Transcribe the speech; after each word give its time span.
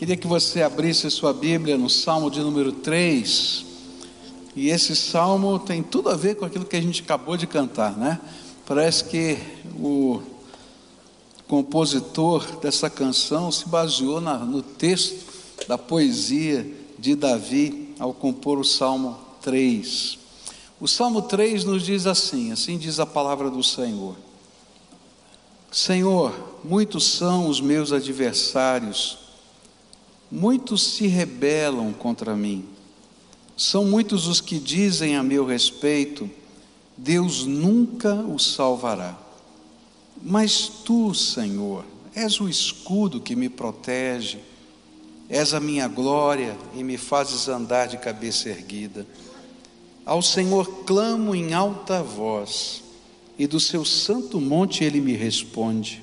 Queria 0.00 0.16
que 0.16 0.26
você 0.26 0.62
abrisse 0.62 1.10
sua 1.10 1.30
Bíblia 1.30 1.76
no 1.76 1.90
Salmo 1.90 2.30
de 2.30 2.40
número 2.40 2.72
3. 2.72 3.66
E 4.56 4.70
esse 4.70 4.96
salmo 4.96 5.58
tem 5.58 5.82
tudo 5.82 6.08
a 6.08 6.16
ver 6.16 6.36
com 6.36 6.46
aquilo 6.46 6.64
que 6.64 6.74
a 6.74 6.80
gente 6.80 7.02
acabou 7.02 7.36
de 7.36 7.46
cantar, 7.46 7.98
né? 7.98 8.18
Parece 8.64 9.04
que 9.04 9.36
o 9.78 10.22
compositor 11.46 12.60
dessa 12.60 12.88
canção 12.88 13.52
se 13.52 13.68
baseou 13.68 14.22
na, 14.22 14.38
no 14.38 14.62
texto 14.62 15.22
da 15.68 15.76
poesia 15.76 16.66
de 16.98 17.14
Davi 17.14 17.94
ao 17.98 18.14
compor 18.14 18.58
o 18.58 18.64
Salmo 18.64 19.18
3. 19.42 20.18
O 20.80 20.88
Salmo 20.88 21.20
3 21.20 21.64
nos 21.64 21.84
diz 21.84 22.06
assim: 22.06 22.52
assim 22.52 22.78
diz 22.78 22.98
a 22.98 23.04
palavra 23.04 23.50
do 23.50 23.62
Senhor. 23.62 24.16
Senhor, 25.70 26.32
muitos 26.64 27.04
são 27.04 27.50
os 27.50 27.60
meus 27.60 27.92
adversários, 27.92 29.28
muitos 30.30 30.82
se 30.94 31.06
rebelam 31.06 31.92
contra 31.92 32.36
mim. 32.36 32.64
São 33.56 33.84
muitos 33.84 34.26
os 34.26 34.40
que 34.40 34.58
dizem 34.58 35.16
a 35.16 35.22
meu 35.22 35.44
respeito: 35.44 36.30
Deus 36.96 37.44
nunca 37.44 38.14
o 38.14 38.38
salvará. 38.38 39.18
Mas 40.22 40.68
tu, 40.84 41.14
Senhor, 41.14 41.84
és 42.14 42.40
o 42.40 42.48
escudo 42.48 43.20
que 43.20 43.34
me 43.34 43.48
protege, 43.48 44.38
és 45.28 45.54
a 45.54 45.60
minha 45.60 45.88
glória 45.88 46.56
e 46.76 46.82
me 46.82 46.98
fazes 46.98 47.48
andar 47.48 47.86
de 47.86 47.96
cabeça 47.96 48.48
erguida. 48.48 49.06
Ao 50.04 50.20
Senhor 50.20 50.84
clamo 50.84 51.34
em 51.34 51.54
alta 51.54 52.02
voz, 52.02 52.82
e 53.38 53.46
do 53.46 53.60
seu 53.60 53.84
santo 53.84 54.40
monte 54.40 54.84
ele 54.84 55.00
me 55.00 55.14
responde. 55.14 56.02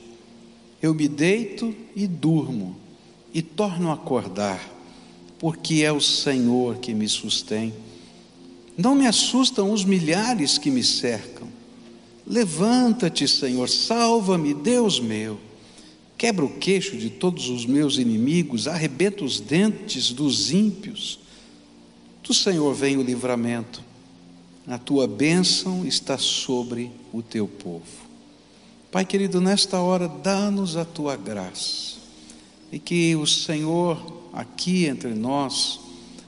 Eu 0.82 0.94
me 0.94 1.08
deito 1.08 1.76
e 1.96 2.08
durmo, 2.08 2.76
e 3.34 3.42
torno 3.42 3.90
a 3.90 3.94
acordar, 3.94 4.60
porque 5.40 5.84
é 5.84 5.92
o 5.92 6.02
Senhor 6.02 6.78
que 6.78 6.94
me 6.94 7.08
sustém. 7.08 7.74
Não 8.78 8.96
me 8.96 9.08
assustam 9.08 9.72
os 9.72 9.84
milhares 9.84 10.58
que 10.58 10.70
me 10.70 10.84
cercam. 10.84 11.48
Levanta-te, 12.26 13.28
Senhor, 13.28 13.70
salva-me, 13.70 14.54
Deus 14.54 15.00
meu. 15.00 15.40
Quebra 16.18 16.46
o 16.46 16.58
queixo 16.58 16.98
de 16.98 17.10
todos 17.10 17.50
os 17.50 17.66
meus 17.66 17.98
inimigos, 17.98 18.68
arrebenta 18.68 19.24
os 19.24 19.40
dentes 19.40 20.12
dos 20.12 20.52
ímpios. 20.52 21.20
Do 22.24 22.34
Senhor 22.34 22.74
vem 22.74 22.98
o 22.98 23.04
livramento 23.04 23.88
a 24.68 24.78
tua 24.78 25.08
bênção 25.08 25.86
está 25.86 26.18
sobre 26.18 26.92
o 27.14 27.22
teu 27.22 27.48
povo. 27.48 27.86
Pai 28.92 29.06
querido, 29.06 29.40
nesta 29.40 29.80
hora, 29.80 30.10
dá-nos 30.10 30.76
a 30.76 30.84
tua 30.84 31.16
graça 31.16 31.97
e 32.72 32.80
que 32.80 33.16
o 33.16 33.26
Senhor 33.26 34.30
aqui 34.34 34.86
entre 34.86 35.14
nós 35.14 35.80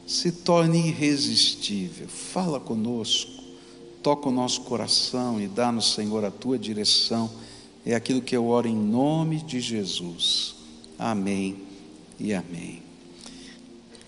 se 0.07 0.31
torne 0.31 0.87
irresistível. 0.87 2.07
Fala 2.07 2.59
conosco, 2.59 3.31
toca 4.01 4.29
o 4.29 4.31
nosso 4.31 4.61
coração 4.61 5.39
e 5.39 5.47
dá-nos, 5.47 5.93
Senhor, 5.93 6.25
a 6.25 6.31
tua 6.31 6.57
direção. 6.57 7.29
É 7.85 7.93
aquilo 7.93 8.21
que 8.21 8.35
eu 8.35 8.47
oro 8.47 8.67
em 8.67 8.75
nome 8.75 9.37
de 9.41 9.59
Jesus. 9.59 10.55
Amém 10.97 11.57
e 12.19 12.33
amém. 12.33 12.81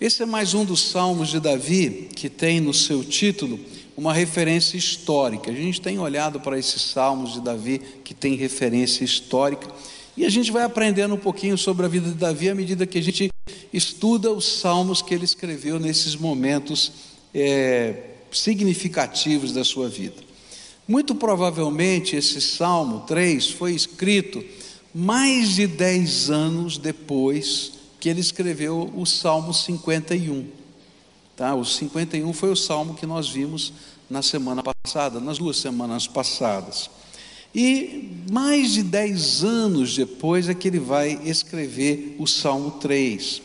Esse 0.00 0.24
é 0.24 0.26
mais 0.26 0.52
um 0.52 0.64
dos 0.64 0.80
salmos 0.90 1.28
de 1.28 1.38
Davi 1.38 2.08
que 2.16 2.28
tem 2.28 2.60
no 2.60 2.74
seu 2.74 3.04
título 3.04 3.60
uma 3.96 4.12
referência 4.12 4.76
histórica. 4.76 5.50
A 5.50 5.54
gente 5.54 5.80
tem 5.80 5.98
olhado 5.98 6.40
para 6.40 6.58
esses 6.58 6.82
salmos 6.82 7.34
de 7.34 7.40
Davi 7.40 7.80
que 8.02 8.12
tem 8.12 8.34
referência 8.34 9.04
histórica 9.04 9.68
e 10.16 10.24
a 10.26 10.30
gente 10.30 10.52
vai 10.52 10.62
aprendendo 10.62 11.14
um 11.14 11.18
pouquinho 11.18 11.56
sobre 11.56 11.86
a 11.86 11.88
vida 11.88 12.08
de 12.08 12.14
Davi 12.14 12.50
à 12.50 12.54
medida 12.54 12.86
que 12.86 12.98
a 12.98 13.02
gente 13.02 13.30
estuda 13.72 14.30
os 14.30 14.60
salmos 14.60 15.00
que 15.00 15.14
ele 15.14 15.24
escreveu 15.24 15.80
nesses 15.80 16.14
momentos 16.14 16.92
é, 17.34 18.10
significativos 18.30 19.52
da 19.52 19.64
sua 19.64 19.88
vida. 19.88 20.16
Muito 20.86 21.14
provavelmente 21.14 22.16
esse 22.16 22.40
salmo 22.40 23.00
3 23.06 23.50
foi 23.50 23.72
escrito 23.72 24.44
mais 24.94 25.54
de 25.54 25.66
10 25.66 26.30
anos 26.30 26.76
depois 26.76 27.72
que 27.98 28.08
ele 28.08 28.20
escreveu 28.20 28.92
o 28.94 29.06
salmo 29.06 29.54
51. 29.54 30.46
Tá? 31.36 31.54
O 31.54 31.64
51 31.64 32.32
foi 32.32 32.50
o 32.50 32.56
salmo 32.56 32.94
que 32.94 33.06
nós 33.06 33.28
vimos 33.28 33.72
na 34.10 34.20
semana 34.20 34.62
passada, 34.62 35.18
nas 35.20 35.38
duas 35.38 35.56
semanas 35.56 36.06
passadas. 36.06 36.90
E 37.54 38.10
mais 38.30 38.72
de 38.72 38.82
dez 38.82 39.44
anos 39.44 39.96
depois 39.96 40.48
é 40.48 40.54
que 40.54 40.68
ele 40.68 40.78
vai 40.78 41.20
escrever 41.24 42.16
o 42.18 42.26
Salmo 42.26 42.72
3. 42.72 43.42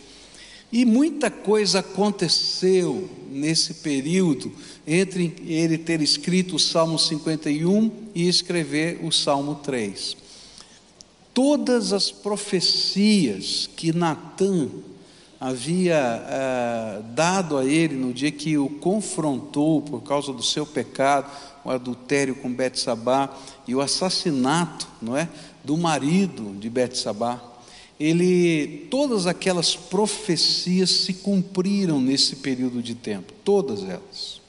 E 0.72 0.86
muita 0.86 1.30
coisa 1.32 1.80
aconteceu 1.80 3.10
nesse 3.30 3.76
período 3.76 4.52
entre 4.86 5.36
ele 5.46 5.78
ter 5.78 6.02
escrito 6.02 6.56
o 6.56 6.60
Salmo 6.60 6.98
51 6.98 7.92
e 8.16 8.28
escrever 8.28 9.00
o 9.04 9.12
Salmo 9.12 9.56
3. 9.56 10.16
Todas 11.34 11.94
as 11.94 12.10
profecias 12.10 13.70
que 13.76 13.94
Natan 13.94 14.70
havia 15.40 16.26
eh, 16.28 17.02
dado 17.14 17.58
a 17.58 17.66
ele 17.66 17.96
no 17.96 18.12
dia 18.12 18.32
que 18.32 18.58
o 18.58 18.70
confrontou 18.70 19.82
por 19.82 20.02
causa 20.02 20.34
do 20.34 20.42
seu 20.42 20.66
pecado, 20.66 21.32
o 21.68 21.72
adultério 21.72 22.34
com 22.34 22.50
Betsabá 22.50 23.30
e 23.68 23.76
o 23.76 23.82
assassinato, 23.82 24.88
não 25.02 25.18
é, 25.18 25.28
do 25.66 25.76
marido 25.76 26.56
de 26.58 26.70
Betsabá. 26.70 27.44
Ele, 28.00 28.88
todas 28.90 29.28
aquelas 29.28 29.76
profecias 29.76 30.90
se 30.90 31.16
cumpriram 31.16 32.00
nesse 32.00 32.38
período 32.38 32.82
de 32.82 32.96
tempo, 32.96 33.34
todas 33.44 33.84
elas. 33.84 34.40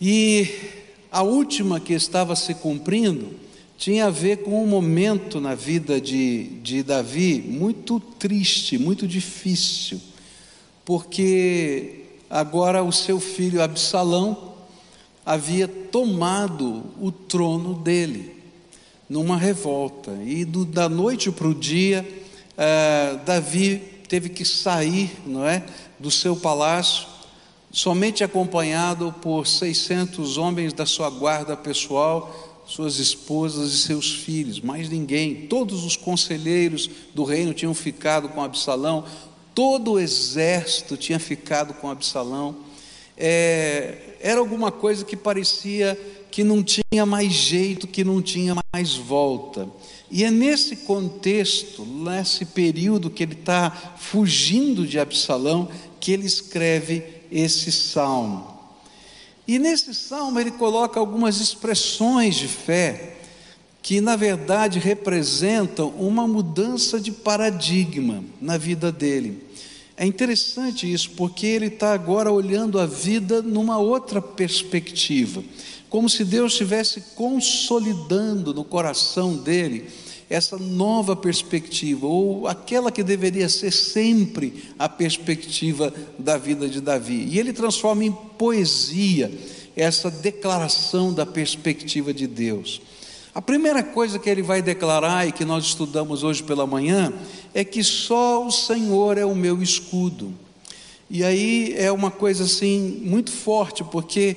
E 0.00 0.48
a 1.12 1.22
última 1.22 1.78
que 1.78 1.92
estava 1.92 2.34
se 2.34 2.54
cumprindo 2.54 3.36
tinha 3.76 4.06
a 4.06 4.10
ver 4.10 4.38
com 4.38 4.60
um 4.60 4.66
momento 4.66 5.40
na 5.40 5.54
vida 5.54 6.00
de, 6.00 6.44
de 6.60 6.82
Davi 6.82 7.40
muito 7.40 8.00
triste, 8.00 8.76
muito 8.76 9.06
difícil, 9.06 10.00
porque 10.84 12.00
agora 12.28 12.82
o 12.82 12.90
seu 12.90 13.20
filho 13.20 13.62
Absalão 13.62 14.47
havia 15.28 15.68
tomado 15.68 16.84
o 16.98 17.12
trono 17.12 17.74
dele 17.74 18.34
numa 19.10 19.36
revolta, 19.36 20.10
e 20.24 20.42
do, 20.42 20.64
da 20.64 20.88
noite 20.88 21.30
para 21.30 21.46
o 21.46 21.54
dia, 21.54 22.06
eh, 22.56 23.18
Davi 23.26 23.76
teve 24.08 24.30
que 24.30 24.42
sair, 24.42 25.10
não 25.26 25.46
é, 25.46 25.64
do 25.98 26.10
seu 26.10 26.34
palácio, 26.34 27.06
somente 27.70 28.24
acompanhado 28.24 29.14
por 29.20 29.46
600 29.46 30.38
homens 30.38 30.72
da 30.72 30.86
sua 30.86 31.10
guarda 31.10 31.54
pessoal 31.54 32.34
suas 32.66 32.98
esposas 32.98 33.72
e 33.72 33.78
seus 33.78 34.12
filhos, 34.12 34.60
mais 34.60 34.88
ninguém. 34.88 35.46
Todos 35.46 35.84
os 35.84 35.96
conselheiros 35.96 36.88
do 37.14 37.24
reino 37.24 37.52
tinham 37.52 37.74
ficado 37.74 38.30
com 38.30 38.42
Absalão, 38.42 39.04
todo 39.54 39.92
o 39.92 39.98
exército 39.98 40.96
tinha 40.96 41.18
ficado 41.18 41.74
com 41.74 41.90
Absalão. 41.90 42.67
É, 43.18 44.16
era 44.20 44.38
alguma 44.38 44.70
coisa 44.70 45.04
que 45.04 45.16
parecia 45.16 45.98
que 46.30 46.44
não 46.44 46.62
tinha 46.62 47.04
mais 47.04 47.32
jeito, 47.32 47.88
que 47.88 48.04
não 48.04 48.22
tinha 48.22 48.54
mais 48.72 48.94
volta. 48.94 49.68
E 50.10 50.24
é 50.24 50.30
nesse 50.30 50.76
contexto, 50.76 51.84
nesse 51.84 52.44
período 52.44 53.10
que 53.10 53.22
ele 53.22 53.34
está 53.34 53.70
fugindo 53.98 54.86
de 54.86 54.98
Absalão, 54.98 55.68
que 56.00 56.12
ele 56.12 56.26
escreve 56.26 57.02
esse 57.30 57.72
salmo. 57.72 58.56
E 59.46 59.58
nesse 59.58 59.94
salmo 59.94 60.38
ele 60.38 60.50
coloca 60.52 61.00
algumas 61.00 61.40
expressões 61.40 62.36
de 62.36 62.46
fé 62.46 63.16
que, 63.82 64.00
na 64.00 64.16
verdade, 64.16 64.78
representam 64.78 65.88
uma 65.98 66.28
mudança 66.28 67.00
de 67.00 67.10
paradigma 67.10 68.22
na 68.40 68.58
vida 68.58 68.92
dele. 68.92 69.42
É 70.00 70.06
interessante 70.06 70.90
isso, 70.90 71.10
porque 71.16 71.44
ele 71.44 71.66
está 71.66 71.92
agora 71.92 72.30
olhando 72.30 72.78
a 72.78 72.86
vida 72.86 73.42
numa 73.42 73.78
outra 73.78 74.22
perspectiva, 74.22 75.42
como 75.88 76.08
se 76.08 76.24
Deus 76.24 76.52
estivesse 76.52 77.00
consolidando 77.16 78.54
no 78.54 78.62
coração 78.62 79.34
dele 79.36 79.86
essa 80.30 80.56
nova 80.56 81.16
perspectiva, 81.16 82.06
ou 82.06 82.46
aquela 82.46 82.92
que 82.92 83.02
deveria 83.02 83.48
ser 83.48 83.72
sempre 83.72 84.62
a 84.78 84.88
perspectiva 84.88 85.92
da 86.16 86.38
vida 86.38 86.68
de 86.68 86.80
Davi. 86.80 87.26
E 87.28 87.38
ele 87.38 87.52
transforma 87.52 88.04
em 88.04 88.12
poesia 88.12 89.32
essa 89.74 90.10
declaração 90.10 91.12
da 91.12 91.26
perspectiva 91.26 92.14
de 92.14 92.28
Deus. 92.28 92.80
A 93.34 93.42
primeira 93.42 93.82
coisa 93.82 94.18
que 94.18 94.28
ele 94.28 94.42
vai 94.42 94.62
declarar 94.62 95.28
e 95.28 95.32
que 95.32 95.44
nós 95.44 95.64
estudamos 95.64 96.24
hoje 96.24 96.42
pela 96.42 96.66
manhã 96.66 97.12
é 97.54 97.62
que 97.64 97.84
só 97.84 98.46
o 98.46 98.50
Senhor 98.50 99.18
é 99.18 99.24
o 99.24 99.34
meu 99.34 99.62
escudo. 99.62 100.32
E 101.10 101.22
aí 101.24 101.74
é 101.76 101.90
uma 101.92 102.10
coisa 102.10 102.44
assim 102.44 103.00
muito 103.02 103.30
forte, 103.30 103.84
porque 103.84 104.36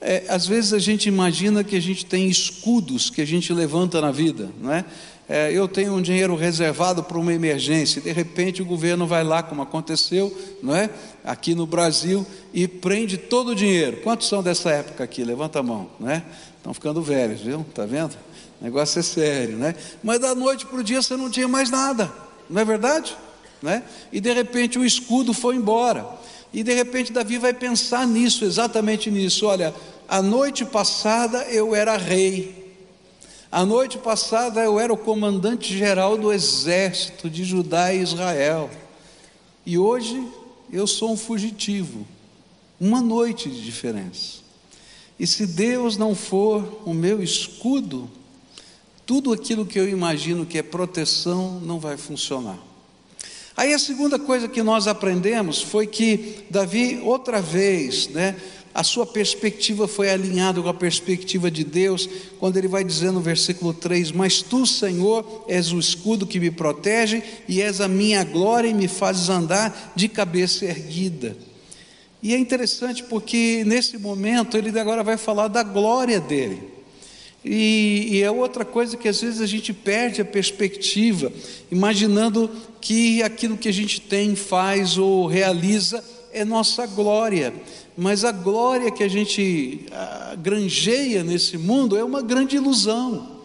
é, 0.00 0.24
às 0.28 0.46
vezes 0.46 0.72
a 0.72 0.78
gente 0.78 1.08
imagina 1.08 1.62
que 1.62 1.76
a 1.76 1.80
gente 1.80 2.04
tem 2.04 2.28
escudos 2.28 3.08
que 3.08 3.20
a 3.20 3.24
gente 3.24 3.52
levanta 3.52 4.00
na 4.00 4.10
vida, 4.10 4.50
não 4.60 4.72
é? 4.72 4.84
É, 5.28 5.52
eu 5.52 5.68
tenho 5.68 5.94
um 5.94 6.02
dinheiro 6.02 6.34
reservado 6.34 7.02
para 7.02 7.16
uma 7.16 7.32
emergência, 7.32 8.02
de 8.02 8.10
repente 8.10 8.60
o 8.60 8.64
governo 8.64 9.06
vai 9.06 9.22
lá, 9.22 9.42
como 9.42 9.62
aconteceu, 9.62 10.36
não 10.62 10.74
é? 10.74 10.90
Aqui 11.24 11.54
no 11.54 11.64
Brasil, 11.64 12.26
e 12.52 12.66
prende 12.66 13.16
todo 13.16 13.52
o 13.52 13.54
dinheiro. 13.54 13.98
Quantos 13.98 14.28
são 14.28 14.42
dessa 14.42 14.70
época 14.70 15.04
aqui? 15.04 15.22
Levanta 15.24 15.60
a 15.60 15.62
mão, 15.62 15.88
não 15.98 16.10
é? 16.10 16.22
Estão 16.58 16.74
ficando 16.74 17.00
velhos, 17.00 17.40
viu? 17.40 17.60
Está 17.60 17.86
vendo? 17.86 18.14
O 18.60 18.64
negócio 18.64 18.98
é 18.98 19.02
sério, 19.02 19.56
né? 19.56 19.74
Mas 20.02 20.20
da 20.20 20.34
noite 20.34 20.66
para 20.66 20.78
o 20.78 20.84
dia 20.84 21.00
você 21.00 21.16
não 21.16 21.30
tinha 21.30 21.48
mais 21.48 21.70
nada, 21.70 22.12
não 22.50 22.60
é 22.60 22.64
verdade? 22.64 23.16
Né? 23.62 23.84
E 24.12 24.20
de 24.20 24.32
repente 24.32 24.78
o 24.78 24.84
escudo 24.84 25.32
foi 25.32 25.56
embora. 25.56 26.06
E 26.52 26.62
de 26.62 26.74
repente 26.74 27.12
Davi 27.12 27.38
vai 27.38 27.54
pensar 27.54 28.06
nisso, 28.06 28.44
exatamente 28.44 29.10
nisso. 29.10 29.46
Olha, 29.46 29.72
a 30.08 30.20
noite 30.20 30.64
passada 30.64 31.44
eu 31.44 31.74
era 31.74 31.96
rei. 31.96 32.61
A 33.52 33.66
noite 33.66 33.98
passada 33.98 34.62
eu 34.62 34.80
era 34.80 34.90
o 34.90 34.96
comandante 34.96 35.76
geral 35.76 36.16
do 36.16 36.32
exército 36.32 37.28
de 37.28 37.44
Judá 37.44 37.92
e 37.92 38.00
Israel. 38.00 38.70
E 39.66 39.76
hoje 39.76 40.26
eu 40.72 40.86
sou 40.86 41.12
um 41.12 41.18
fugitivo. 41.18 42.06
Uma 42.80 43.02
noite 43.02 43.50
de 43.50 43.62
diferença. 43.62 44.38
E 45.20 45.26
se 45.26 45.46
Deus 45.46 45.98
não 45.98 46.14
for 46.14 46.80
o 46.86 46.94
meu 46.94 47.22
escudo, 47.22 48.10
tudo 49.04 49.34
aquilo 49.34 49.66
que 49.66 49.78
eu 49.78 49.86
imagino 49.86 50.46
que 50.46 50.56
é 50.56 50.62
proteção 50.62 51.60
não 51.60 51.78
vai 51.78 51.98
funcionar. 51.98 52.58
Aí 53.54 53.74
a 53.74 53.78
segunda 53.78 54.18
coisa 54.18 54.48
que 54.48 54.62
nós 54.62 54.86
aprendemos 54.86 55.60
foi 55.60 55.86
que 55.86 56.46
Davi, 56.48 57.02
outra 57.04 57.42
vez, 57.42 58.08
né, 58.08 58.34
a 58.74 58.82
sua 58.82 59.04
perspectiva 59.04 59.86
foi 59.86 60.10
alinhada 60.10 60.62
com 60.62 60.68
a 60.68 60.74
perspectiva 60.74 61.50
de 61.50 61.62
Deus, 61.62 62.08
quando 62.38 62.56
ele 62.56 62.68
vai 62.68 62.82
dizendo 62.82 63.14
no 63.14 63.20
versículo 63.20 63.74
3: 63.74 64.12
Mas 64.12 64.40
tu, 64.40 64.66
Senhor, 64.66 65.44
és 65.46 65.72
o 65.72 65.78
escudo 65.78 66.26
que 66.26 66.40
me 66.40 66.50
protege, 66.50 67.22
e 67.46 67.60
és 67.60 67.80
a 67.80 67.88
minha 67.88 68.24
glória 68.24 68.68
e 68.68 68.74
me 68.74 68.88
fazes 68.88 69.28
andar 69.28 69.92
de 69.94 70.08
cabeça 70.08 70.64
erguida. 70.64 71.36
E 72.22 72.32
é 72.32 72.38
interessante 72.38 73.02
porque 73.02 73.62
nesse 73.66 73.98
momento 73.98 74.56
ele 74.56 74.78
agora 74.78 75.02
vai 75.02 75.16
falar 75.16 75.48
da 75.48 75.62
glória 75.62 76.20
dele. 76.20 76.72
E, 77.44 78.08
e, 78.12 78.22
é 78.22 78.30
outra 78.30 78.64
coisa 78.64 78.96
que 78.96 79.08
às 79.08 79.20
vezes 79.20 79.40
a 79.40 79.46
gente 79.46 79.72
perde 79.72 80.20
a 80.20 80.24
perspectiva, 80.24 81.32
imaginando 81.72 82.48
que 82.80 83.20
aquilo 83.20 83.58
que 83.58 83.68
a 83.68 83.72
gente 83.72 84.00
tem, 84.00 84.36
faz 84.36 84.96
ou 84.96 85.26
realiza 85.26 86.02
é 86.32 86.44
nossa 86.44 86.86
glória. 86.86 87.52
Mas 87.96 88.24
a 88.24 88.32
glória 88.32 88.90
que 88.90 89.02
a 89.02 89.08
gente 89.08 89.86
a, 89.92 90.34
granjeia 90.34 91.22
nesse 91.22 91.58
mundo 91.58 91.96
é 91.96 92.02
uma 92.02 92.22
grande 92.22 92.56
ilusão. 92.56 93.42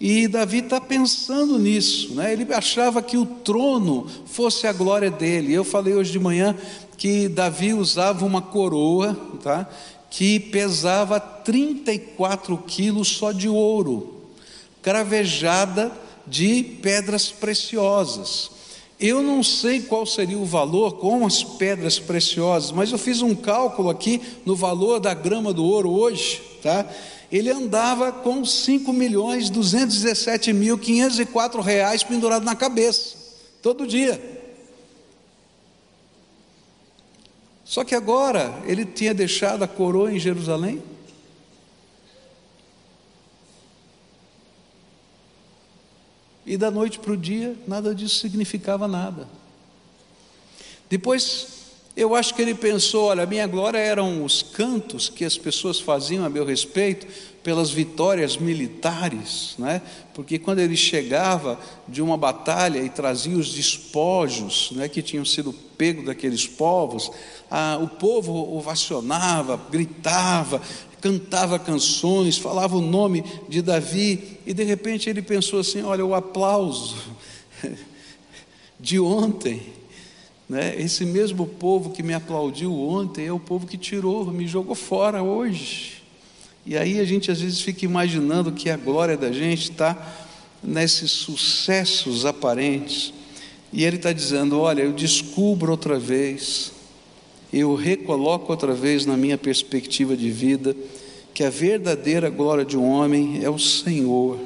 E 0.00 0.26
Davi 0.26 0.58
está 0.58 0.80
pensando 0.80 1.58
nisso, 1.58 2.14
né? 2.14 2.32
ele 2.32 2.50
achava 2.54 3.02
que 3.02 3.18
o 3.18 3.26
trono 3.26 4.06
fosse 4.24 4.66
a 4.66 4.72
glória 4.72 5.10
dele. 5.10 5.52
Eu 5.52 5.62
falei 5.62 5.92
hoje 5.92 6.10
de 6.10 6.18
manhã 6.18 6.56
que 6.96 7.28
Davi 7.28 7.74
usava 7.74 8.24
uma 8.24 8.40
coroa, 8.40 9.14
tá? 9.42 9.68
que 10.08 10.40
pesava 10.40 11.20
34 11.20 12.56
quilos 12.58 13.08
só 13.08 13.30
de 13.30 13.48
ouro, 13.48 14.22
cravejada 14.82 15.92
de 16.26 16.62
pedras 16.62 17.30
preciosas. 17.30 18.50
Eu 19.00 19.22
não 19.22 19.42
sei 19.42 19.80
qual 19.80 20.04
seria 20.04 20.38
o 20.38 20.44
valor 20.44 20.98
com 20.98 21.24
as 21.24 21.42
pedras 21.42 21.98
preciosas, 21.98 22.70
mas 22.70 22.92
eu 22.92 22.98
fiz 22.98 23.22
um 23.22 23.34
cálculo 23.34 23.88
aqui 23.88 24.20
no 24.44 24.54
valor 24.54 25.00
da 25.00 25.14
grama 25.14 25.54
do 25.54 25.64
ouro 25.64 25.90
hoje, 25.90 26.42
tá? 26.62 26.86
Ele 27.32 27.48
andava 27.48 28.12
com 28.12 28.44
5 28.44 28.92
milhões 28.92 29.48
217 29.48 30.52
mil 30.52 30.76
504 30.76 31.62
reais 31.62 32.02
pendurado 32.02 32.44
na 32.44 32.54
cabeça, 32.54 33.16
todo 33.62 33.86
dia. 33.86 34.20
Só 37.64 37.84
que 37.84 37.94
agora 37.94 38.52
ele 38.66 38.84
tinha 38.84 39.14
deixado 39.14 39.62
a 39.62 39.68
coroa 39.68 40.12
em 40.12 40.18
Jerusalém. 40.18 40.82
E 46.46 46.56
da 46.56 46.70
noite 46.70 46.98
para 46.98 47.12
o 47.12 47.16
dia, 47.16 47.56
nada 47.66 47.94
disso 47.94 48.16
significava 48.16 48.88
nada. 48.88 49.28
Depois, 50.88 51.60
eu 51.96 52.14
acho 52.14 52.34
que 52.34 52.42
ele 52.42 52.54
pensou: 52.54 53.06
olha, 53.06 53.24
a 53.24 53.26
minha 53.26 53.46
glória 53.46 53.78
eram 53.78 54.24
os 54.24 54.42
cantos 54.42 55.08
que 55.08 55.24
as 55.24 55.36
pessoas 55.36 55.78
faziam 55.78 56.24
a 56.24 56.30
meu 56.30 56.44
respeito 56.44 57.06
pelas 57.42 57.70
vitórias 57.70 58.36
militares, 58.36 59.54
né? 59.58 59.80
porque 60.12 60.38
quando 60.38 60.58
ele 60.58 60.76
chegava 60.76 61.58
de 61.88 62.02
uma 62.02 62.16
batalha 62.16 62.78
e 62.80 62.90
trazia 62.90 63.36
os 63.36 63.54
despojos 63.54 64.70
né, 64.72 64.88
que 64.88 65.00
tinham 65.00 65.24
sido 65.24 65.52
pegos 65.78 66.04
daqueles 66.04 66.46
povos, 66.46 67.10
ah, 67.50 67.78
o 67.80 67.88
povo 67.88 68.54
ovacionava, 68.54 69.58
gritava, 69.70 70.60
cantava 71.00 71.58
canções, 71.58 72.36
falava 72.36 72.76
o 72.76 72.80
nome 72.80 73.24
de 73.48 73.62
Davi, 73.62 74.38
e 74.46 74.52
de 74.52 74.62
repente 74.64 75.08
ele 75.08 75.22
pensou 75.22 75.60
assim: 75.60 75.82
olha, 75.82 76.04
o 76.04 76.14
aplauso 76.14 76.96
de 78.78 79.00
ontem, 79.00 79.62
né? 80.48 80.74
esse 80.80 81.04
mesmo 81.04 81.46
povo 81.46 81.90
que 81.90 82.02
me 82.02 82.14
aplaudiu 82.14 82.72
ontem 82.72 83.26
é 83.26 83.32
o 83.32 83.40
povo 83.40 83.66
que 83.66 83.78
tirou, 83.78 84.30
me 84.30 84.46
jogou 84.46 84.74
fora 84.74 85.22
hoje. 85.22 86.02
E 86.66 86.76
aí 86.76 87.00
a 87.00 87.04
gente 87.04 87.30
às 87.30 87.40
vezes 87.40 87.60
fica 87.60 87.84
imaginando 87.84 88.52
que 88.52 88.68
a 88.68 88.76
glória 88.76 89.16
da 89.16 89.32
gente 89.32 89.70
está 89.70 89.96
nesses 90.62 91.10
sucessos 91.10 92.26
aparentes. 92.26 93.14
E 93.72 93.84
ele 93.84 93.96
está 93.96 94.12
dizendo: 94.12 94.58
Olha, 94.60 94.82
eu 94.82 94.92
descubro 94.92 95.70
outra 95.70 95.98
vez 95.98 96.72
eu 97.52 97.74
recoloco 97.74 98.52
outra 98.52 98.72
vez 98.72 99.04
na 99.04 99.16
minha 99.16 99.36
perspectiva 99.36 100.16
de 100.16 100.30
vida 100.30 100.76
que 101.34 101.42
a 101.42 101.50
verdadeira 101.50 102.28
glória 102.30 102.64
de 102.64 102.76
um 102.76 102.88
homem 102.88 103.40
é 103.42 103.50
o 103.50 103.58
Senhor, 103.58 104.38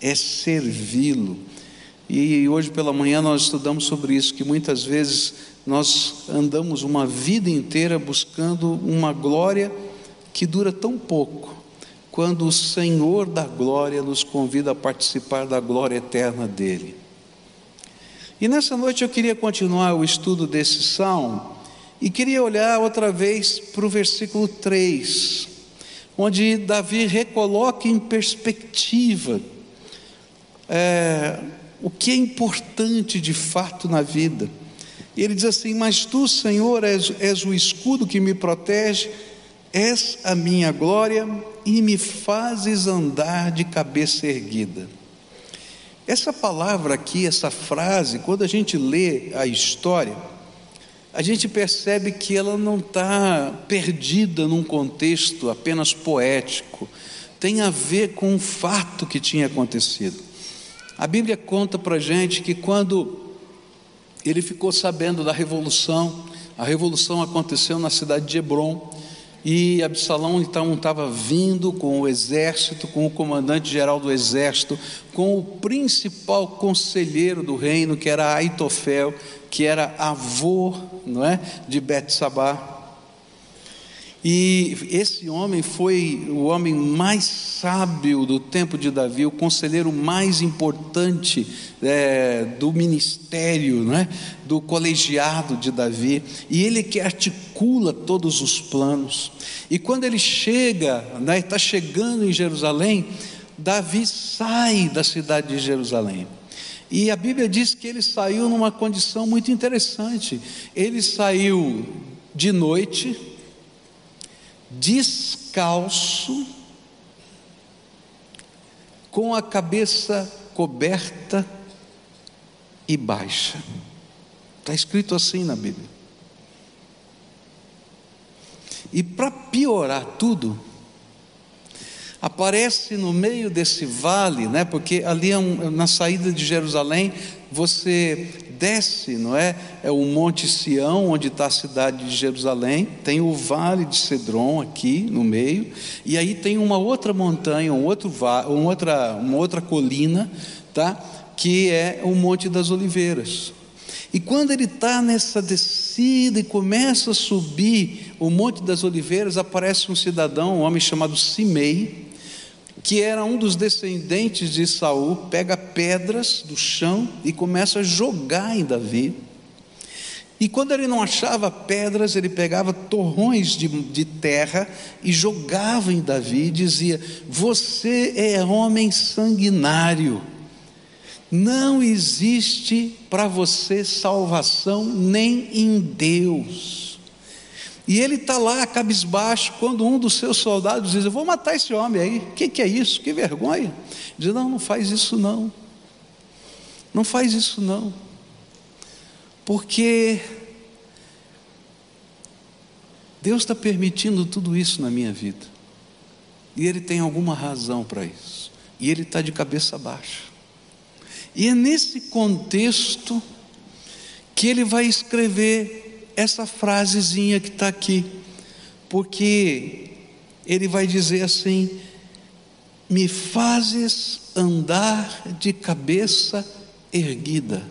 é 0.00 0.14
servi-lo. 0.14 1.36
E 2.08 2.48
hoje 2.48 2.70
pela 2.70 2.92
manhã 2.92 3.20
nós 3.20 3.42
estudamos 3.42 3.84
sobre 3.84 4.14
isso, 4.14 4.34
que 4.34 4.44
muitas 4.44 4.84
vezes 4.84 5.34
nós 5.66 6.24
andamos 6.28 6.82
uma 6.82 7.06
vida 7.06 7.50
inteira 7.50 7.98
buscando 7.98 8.72
uma 8.74 9.12
glória 9.12 9.72
que 10.32 10.46
dura 10.46 10.70
tão 10.70 10.96
pouco, 10.98 11.54
quando 12.12 12.46
o 12.46 12.52
Senhor 12.52 13.26
da 13.26 13.44
glória 13.44 14.02
nos 14.02 14.22
convida 14.22 14.70
a 14.70 14.74
participar 14.74 15.46
da 15.46 15.58
glória 15.58 15.96
eterna 15.96 16.46
dele. 16.46 16.94
E 18.40 18.46
nessa 18.46 18.76
noite 18.76 19.02
eu 19.02 19.08
queria 19.08 19.34
continuar 19.34 19.94
o 19.94 20.04
estudo 20.04 20.46
desse 20.46 20.82
salmo 20.82 21.55
e 22.00 22.10
queria 22.10 22.42
olhar 22.42 22.78
outra 22.78 23.10
vez 23.10 23.58
para 23.58 23.86
o 23.86 23.88
versículo 23.88 24.46
3, 24.46 25.48
onde 26.16 26.56
Davi 26.58 27.06
recoloca 27.06 27.88
em 27.88 27.98
perspectiva 27.98 29.40
é, 30.68 31.38
o 31.80 31.90
que 31.90 32.10
é 32.10 32.14
importante 32.14 33.20
de 33.20 33.32
fato 33.32 33.88
na 33.88 34.02
vida. 34.02 34.48
E 35.16 35.22
ele 35.22 35.34
diz 35.34 35.44
assim: 35.44 35.74
Mas 35.74 36.04
tu, 36.04 36.28
Senhor, 36.28 36.84
és, 36.84 37.12
és 37.18 37.44
o 37.44 37.54
escudo 37.54 38.06
que 38.06 38.20
me 38.20 38.34
protege, 38.34 39.10
és 39.72 40.18
a 40.24 40.34
minha 40.34 40.70
glória 40.72 41.26
e 41.64 41.80
me 41.80 41.96
fazes 41.96 42.86
andar 42.86 43.50
de 43.50 43.64
cabeça 43.64 44.26
erguida. 44.26 44.88
Essa 46.06 46.32
palavra 46.32 46.94
aqui, 46.94 47.26
essa 47.26 47.50
frase, 47.50 48.20
quando 48.20 48.44
a 48.44 48.46
gente 48.46 48.76
lê 48.76 49.32
a 49.34 49.46
história, 49.46 50.16
a 51.16 51.22
gente 51.22 51.48
percebe 51.48 52.12
que 52.12 52.36
ela 52.36 52.58
não 52.58 52.76
está 52.76 53.50
perdida 53.66 54.46
num 54.46 54.62
contexto 54.62 55.48
apenas 55.48 55.94
poético, 55.94 56.86
tem 57.40 57.62
a 57.62 57.70
ver 57.70 58.08
com 58.08 58.34
um 58.34 58.38
fato 58.38 59.06
que 59.06 59.18
tinha 59.18 59.46
acontecido. 59.46 60.22
A 60.98 61.06
Bíblia 61.06 61.34
conta 61.34 61.78
para 61.78 61.98
gente 61.98 62.42
que 62.42 62.54
quando 62.54 63.30
ele 64.26 64.42
ficou 64.42 64.70
sabendo 64.70 65.24
da 65.24 65.32
revolução, 65.32 66.26
a 66.58 66.64
revolução 66.64 67.22
aconteceu 67.22 67.78
na 67.78 67.88
cidade 67.88 68.26
de 68.26 68.36
Hebron, 68.36 68.94
e 69.44 69.82
Absalão 69.82 70.40
então 70.40 70.74
estava 70.74 71.08
vindo 71.08 71.72
com 71.72 72.00
o 72.00 72.08
exército, 72.08 72.88
com 72.88 73.06
o 73.06 73.10
comandante 73.10 73.70
geral 73.70 74.00
do 74.00 74.10
exército, 74.10 74.78
com 75.14 75.38
o 75.38 75.42
principal 75.42 76.48
conselheiro 76.48 77.42
do 77.42 77.56
reino, 77.56 77.96
que 77.96 78.08
era 78.08 78.34
Aitofel, 78.34 79.14
que 79.50 79.64
era 79.64 79.94
avô, 79.98 80.74
não 81.06 81.24
é, 81.24 81.40
de 81.68 81.80
Betsabá. 81.80 82.75
E 84.28 84.76
esse 84.90 85.30
homem 85.30 85.62
foi 85.62 86.26
o 86.28 86.46
homem 86.46 86.74
mais 86.74 87.22
sábio 87.22 88.26
do 88.26 88.40
tempo 88.40 88.76
de 88.76 88.90
Davi, 88.90 89.24
o 89.24 89.30
conselheiro 89.30 89.92
mais 89.92 90.40
importante 90.40 91.46
é, 91.80 92.44
do 92.58 92.72
ministério, 92.72 93.84
né, 93.84 94.08
do 94.44 94.60
colegiado 94.60 95.56
de 95.56 95.70
Davi, 95.70 96.24
e 96.50 96.64
ele 96.64 96.82
que 96.82 96.98
articula 96.98 97.92
todos 97.92 98.40
os 98.40 98.60
planos. 98.60 99.30
E 99.70 99.78
quando 99.78 100.02
ele 100.02 100.18
chega, 100.18 101.04
está 101.38 101.54
né, 101.54 101.58
chegando 101.60 102.28
em 102.28 102.32
Jerusalém, 102.32 103.06
Davi 103.56 104.04
sai 104.08 104.90
da 104.92 105.04
cidade 105.04 105.54
de 105.54 105.60
Jerusalém. 105.60 106.26
E 106.90 107.12
a 107.12 107.16
Bíblia 107.16 107.48
diz 107.48 107.76
que 107.76 107.86
ele 107.86 108.02
saiu 108.02 108.48
numa 108.48 108.72
condição 108.72 109.24
muito 109.24 109.52
interessante. 109.52 110.40
Ele 110.74 111.00
saiu 111.00 111.86
de 112.34 112.50
noite, 112.50 113.35
descalço, 114.78 116.46
com 119.10 119.34
a 119.34 119.40
cabeça 119.40 120.30
coberta 120.54 121.46
e 122.86 122.96
baixa. 122.96 123.62
Está 124.60 124.74
escrito 124.74 125.14
assim 125.14 125.44
na 125.44 125.56
Bíblia. 125.56 125.88
E 128.92 129.02
para 129.02 129.30
piorar 129.30 130.04
tudo, 130.18 130.58
aparece 132.20 132.96
no 132.96 133.12
meio 133.12 133.50
desse 133.50 133.86
vale, 133.86 134.46
né? 134.48 134.64
Porque 134.64 135.02
ali 135.04 135.30
é 135.30 135.38
um, 135.38 135.70
na 135.70 135.86
saída 135.86 136.32
de 136.32 136.44
Jerusalém 136.44 137.12
você 137.50 138.45
desce, 138.58 139.16
não 139.16 139.36
é? 139.36 139.54
É 139.82 139.90
o 139.90 140.04
Monte 140.04 140.48
Sião, 140.48 141.08
onde 141.08 141.28
está 141.28 141.46
a 141.46 141.50
cidade 141.50 142.04
de 142.04 142.16
Jerusalém. 142.16 142.86
Tem 143.04 143.20
o 143.20 143.32
Vale 143.32 143.84
de 143.84 143.96
Cedron 143.96 144.60
aqui 144.60 145.06
no 145.10 145.22
meio, 145.22 145.70
e 146.04 146.16
aí 146.16 146.34
tem 146.34 146.58
uma 146.58 146.78
outra 146.78 147.12
montanha, 147.12 147.72
um 147.72 147.84
outro 147.84 148.08
uma 148.08 148.68
outra, 148.68 149.16
uma 149.16 149.36
outra 149.36 149.60
colina, 149.60 150.30
tá? 150.72 150.94
Que 151.36 151.70
é 151.70 152.00
o 152.02 152.14
Monte 152.14 152.48
das 152.48 152.70
Oliveiras. 152.70 153.52
E 154.12 154.20
quando 154.20 154.50
ele 154.50 154.64
está 154.64 155.02
nessa 155.02 155.42
descida 155.42 156.40
e 156.40 156.44
começa 156.44 157.10
a 157.10 157.14
subir 157.14 158.14
o 158.18 158.30
Monte 158.30 158.62
das 158.62 158.82
Oliveiras, 158.82 159.36
aparece 159.36 159.92
um 159.92 159.96
cidadão, 159.96 160.58
um 160.58 160.60
homem 160.62 160.80
chamado 160.80 161.16
Simei, 161.16 162.05
que 162.86 163.02
era 163.02 163.24
um 163.24 163.36
dos 163.36 163.56
descendentes 163.56 164.50
de 164.50 164.64
Saul, 164.64 165.16
pega 165.28 165.56
pedras 165.56 166.44
do 166.46 166.56
chão 166.56 167.08
e 167.24 167.32
começa 167.32 167.80
a 167.80 167.82
jogar 167.82 168.56
em 168.56 168.64
Davi. 168.64 169.12
E 170.38 170.48
quando 170.48 170.72
ele 170.72 170.86
não 170.86 171.02
achava 171.02 171.50
pedras, 171.50 172.14
ele 172.14 172.28
pegava 172.28 172.72
torrões 172.72 173.56
de, 173.56 173.66
de 173.66 174.04
terra 174.04 174.68
e 175.02 175.10
jogava 175.10 175.92
em 175.92 176.00
Davi 176.00 176.44
e 176.44 176.50
dizia: 176.50 177.00
Você 177.28 178.12
é 178.16 178.44
homem 178.44 178.92
sanguinário 178.92 180.22
não 181.30 181.82
existe 181.82 182.94
para 183.10 183.26
você 183.26 183.84
salvação 183.84 184.84
nem 184.84 185.48
em 185.52 185.80
Deus. 185.80 186.85
E 187.86 188.00
ele 188.00 188.16
está 188.16 188.36
lá, 188.36 188.66
cabisbaixo, 188.66 189.54
quando 189.60 189.86
um 189.86 189.98
dos 189.98 190.14
seus 190.14 190.38
soldados 190.38 190.92
diz: 190.92 191.04
Eu 191.04 191.10
vou 191.10 191.24
matar 191.24 191.54
esse 191.54 191.72
homem 191.72 192.02
aí. 192.02 192.18
O 192.18 192.32
que, 192.32 192.48
que 192.48 192.60
é 192.60 192.66
isso? 192.66 193.00
Que 193.00 193.12
vergonha. 193.12 193.72
Diz: 194.18 194.34
Não, 194.34 194.48
não 194.48 194.58
faz 194.58 194.90
isso 194.90 195.16
não. 195.16 195.52
Não 196.92 197.04
faz 197.04 197.32
isso 197.32 197.60
não. 197.60 197.94
Porque 199.44 200.20
Deus 203.22 203.42
está 203.42 203.54
permitindo 203.54 204.26
tudo 204.26 204.56
isso 204.56 204.82
na 204.82 204.90
minha 204.90 205.12
vida. 205.12 205.46
E 206.56 206.66
Ele 206.66 206.80
tem 206.80 206.98
alguma 206.98 207.34
razão 207.34 207.84
para 207.84 208.04
isso. 208.04 208.50
E 208.80 208.90
Ele 208.90 209.02
está 209.02 209.22
de 209.22 209.30
cabeça 209.30 209.78
baixa. 209.78 210.22
E 211.36 211.48
é 211.48 211.54
nesse 211.54 212.00
contexto 212.00 213.22
que 214.34 214.48
ele 214.48 214.64
vai 214.64 214.86
escrever 214.86 215.85
essa 216.16 216.46
frasezinha 216.46 217.38
que 217.38 217.48
está 217.48 217.68
aqui, 217.68 218.04
porque 218.88 219.90
ele 220.46 220.66
vai 220.66 220.86
dizer 220.86 221.22
assim: 221.22 221.78
Me 222.88 223.06
fazes 223.06 224.32
andar 224.34 225.36
de 225.38 225.52
cabeça 225.52 226.44
erguida. 226.92 227.62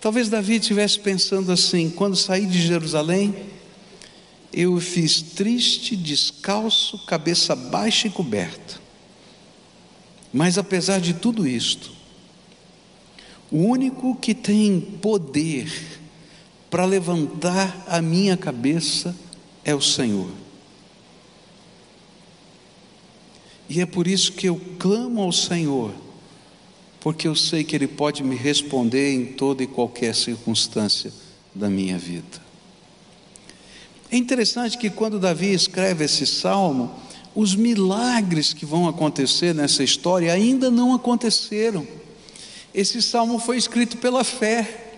Talvez 0.00 0.28
Davi 0.28 0.56
estivesse 0.56 0.98
pensando 0.98 1.50
assim: 1.50 1.88
quando 1.88 2.16
saí 2.16 2.44
de 2.44 2.60
Jerusalém, 2.60 3.34
eu 4.52 4.78
fiz 4.80 5.22
triste, 5.22 5.96
descalço, 5.96 6.98
cabeça 7.06 7.56
baixa 7.56 8.08
e 8.08 8.10
coberta. 8.10 8.82
Mas 10.32 10.58
apesar 10.58 11.00
de 11.00 11.14
tudo 11.14 11.46
isto, 11.46 12.01
o 13.52 13.58
único 13.58 14.16
que 14.16 14.34
tem 14.34 14.80
poder 14.80 15.70
para 16.70 16.86
levantar 16.86 17.84
a 17.86 18.00
minha 18.00 18.34
cabeça 18.34 19.14
é 19.62 19.74
o 19.74 19.80
Senhor. 19.80 20.30
E 23.68 23.78
é 23.80 23.84
por 23.86 24.06
isso 24.06 24.32
que 24.32 24.48
eu 24.48 24.58
clamo 24.78 25.20
ao 25.20 25.30
Senhor, 25.30 25.92
porque 26.98 27.28
eu 27.28 27.34
sei 27.34 27.62
que 27.62 27.76
Ele 27.76 27.86
pode 27.86 28.24
me 28.24 28.34
responder 28.34 29.12
em 29.12 29.26
toda 29.26 29.62
e 29.62 29.66
qualquer 29.66 30.14
circunstância 30.14 31.12
da 31.54 31.68
minha 31.68 31.98
vida. 31.98 32.40
É 34.10 34.16
interessante 34.16 34.78
que 34.78 34.88
quando 34.88 35.18
Davi 35.18 35.52
escreve 35.52 36.04
esse 36.04 36.26
salmo, 36.26 36.90
os 37.34 37.54
milagres 37.54 38.54
que 38.54 38.64
vão 38.64 38.88
acontecer 38.88 39.54
nessa 39.54 39.84
história 39.84 40.32
ainda 40.32 40.70
não 40.70 40.94
aconteceram. 40.94 41.86
Esse 42.74 43.02
salmo 43.02 43.38
foi 43.38 43.56
escrito 43.56 43.96
pela 43.98 44.24
fé. 44.24 44.90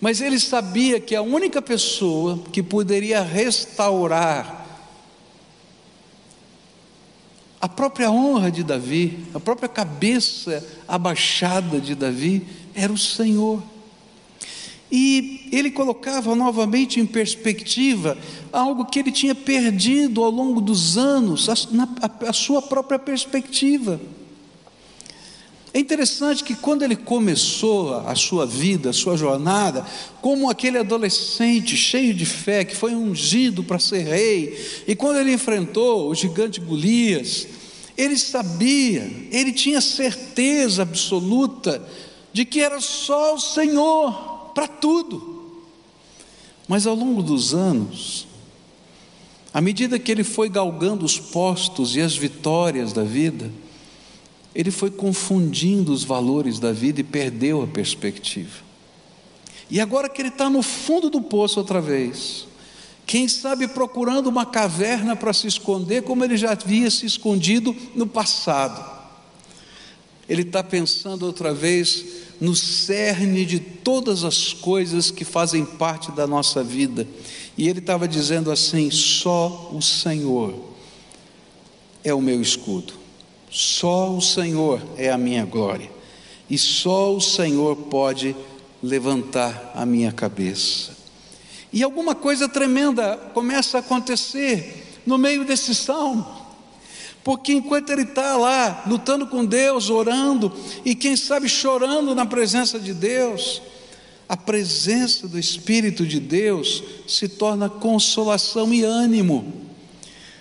Mas 0.00 0.20
ele 0.20 0.38
sabia 0.38 1.00
que 1.00 1.14
a 1.14 1.22
única 1.22 1.60
pessoa 1.62 2.42
que 2.52 2.62
poderia 2.62 3.22
restaurar 3.22 4.66
a 7.60 7.68
própria 7.68 8.10
honra 8.10 8.50
de 8.50 8.62
Davi, 8.62 9.26
a 9.34 9.40
própria 9.40 9.68
cabeça 9.68 10.64
abaixada 10.86 11.80
de 11.80 11.94
Davi, 11.94 12.46
era 12.74 12.92
o 12.92 12.98
Senhor. 12.98 13.62
E 14.92 15.48
ele 15.50 15.70
colocava 15.70 16.34
novamente 16.34 17.00
em 17.00 17.06
perspectiva 17.06 18.16
algo 18.52 18.84
que 18.84 18.98
ele 18.98 19.10
tinha 19.10 19.34
perdido 19.34 20.22
ao 20.22 20.30
longo 20.30 20.60
dos 20.60 20.96
anos, 20.96 21.48
a, 21.48 21.54
a, 21.54 22.28
a 22.28 22.32
sua 22.32 22.62
própria 22.62 22.98
perspectiva. 22.98 24.00
É 25.76 25.78
interessante 25.78 26.42
que 26.42 26.54
quando 26.54 26.84
ele 26.84 26.96
começou 26.96 27.96
a 27.96 28.14
sua 28.14 28.46
vida, 28.46 28.88
a 28.88 28.94
sua 28.94 29.14
jornada, 29.14 29.84
como 30.22 30.48
aquele 30.48 30.78
adolescente 30.78 31.76
cheio 31.76 32.14
de 32.14 32.24
fé, 32.24 32.64
que 32.64 32.74
foi 32.74 32.94
ungido 32.94 33.62
para 33.62 33.78
ser 33.78 34.04
rei, 34.04 34.58
e 34.88 34.96
quando 34.96 35.18
ele 35.18 35.34
enfrentou 35.34 36.08
o 36.08 36.14
gigante 36.14 36.62
Golias, 36.62 37.46
ele 37.94 38.16
sabia, 38.16 39.02
ele 39.30 39.52
tinha 39.52 39.82
certeza 39.82 40.80
absoluta 40.80 41.86
de 42.32 42.46
que 42.46 42.62
era 42.62 42.80
só 42.80 43.34
o 43.34 43.38
Senhor 43.38 44.52
para 44.54 44.66
tudo. 44.66 45.60
Mas 46.66 46.86
ao 46.86 46.94
longo 46.94 47.22
dos 47.22 47.52
anos, 47.52 48.26
à 49.52 49.60
medida 49.60 49.98
que 49.98 50.10
ele 50.10 50.24
foi 50.24 50.48
galgando 50.48 51.04
os 51.04 51.18
postos 51.18 51.96
e 51.96 52.00
as 52.00 52.16
vitórias 52.16 52.94
da 52.94 53.04
vida, 53.04 53.52
ele 54.56 54.70
foi 54.70 54.90
confundindo 54.90 55.92
os 55.92 56.02
valores 56.02 56.58
da 56.58 56.72
vida 56.72 56.98
e 57.02 57.04
perdeu 57.04 57.62
a 57.62 57.66
perspectiva. 57.66 58.64
E 59.68 59.78
agora 59.78 60.08
que 60.08 60.22
ele 60.22 60.30
está 60.30 60.48
no 60.48 60.62
fundo 60.62 61.10
do 61.10 61.20
poço 61.20 61.60
outra 61.60 61.78
vez, 61.78 62.46
quem 63.04 63.28
sabe 63.28 63.68
procurando 63.68 64.28
uma 64.28 64.46
caverna 64.46 65.14
para 65.14 65.34
se 65.34 65.46
esconder, 65.46 66.04
como 66.04 66.24
ele 66.24 66.38
já 66.38 66.52
havia 66.52 66.90
se 66.90 67.04
escondido 67.04 67.76
no 67.94 68.06
passado. 68.06 68.82
Ele 70.26 70.40
está 70.40 70.64
pensando 70.64 71.26
outra 71.26 71.52
vez 71.52 72.06
no 72.40 72.56
cerne 72.56 73.44
de 73.44 73.60
todas 73.60 74.24
as 74.24 74.54
coisas 74.54 75.10
que 75.10 75.24
fazem 75.24 75.66
parte 75.66 76.10
da 76.12 76.26
nossa 76.26 76.64
vida. 76.64 77.06
E 77.58 77.68
ele 77.68 77.80
estava 77.80 78.08
dizendo 78.08 78.50
assim: 78.50 78.90
só 78.90 79.70
o 79.70 79.82
Senhor 79.82 80.54
é 82.02 82.14
o 82.14 82.22
meu 82.22 82.40
escudo, 82.40 82.94
só 83.50 84.10
o 84.12 84.20
Senhor 84.20 84.80
é 84.96 85.10
a 85.10 85.18
minha 85.18 85.44
glória, 85.44 85.90
e 86.48 86.58
só 86.58 87.14
o 87.14 87.20
Senhor 87.20 87.76
pode 87.76 88.34
levantar 88.82 89.72
a 89.74 89.84
minha 89.84 90.12
cabeça. 90.12 90.96
E 91.72 91.82
alguma 91.82 92.14
coisa 92.14 92.48
tremenda 92.48 93.16
começa 93.34 93.78
a 93.78 93.80
acontecer 93.80 95.00
no 95.04 95.18
meio 95.18 95.44
desse 95.44 95.74
salmo. 95.74 96.26
Porque 97.22 97.52
enquanto 97.52 97.90
ele 97.90 98.02
está 98.02 98.36
lá 98.36 98.84
lutando 98.86 99.26
com 99.26 99.44
Deus, 99.44 99.90
orando, 99.90 100.52
e 100.84 100.94
quem 100.94 101.16
sabe 101.16 101.48
chorando 101.48 102.14
na 102.14 102.24
presença 102.24 102.78
de 102.78 102.94
Deus, 102.94 103.60
a 104.28 104.36
presença 104.36 105.26
do 105.26 105.38
Espírito 105.38 106.06
de 106.06 106.20
Deus 106.20 106.82
se 107.06 107.28
torna 107.28 107.68
consolação 107.68 108.72
e 108.72 108.84
ânimo. 108.84 109.65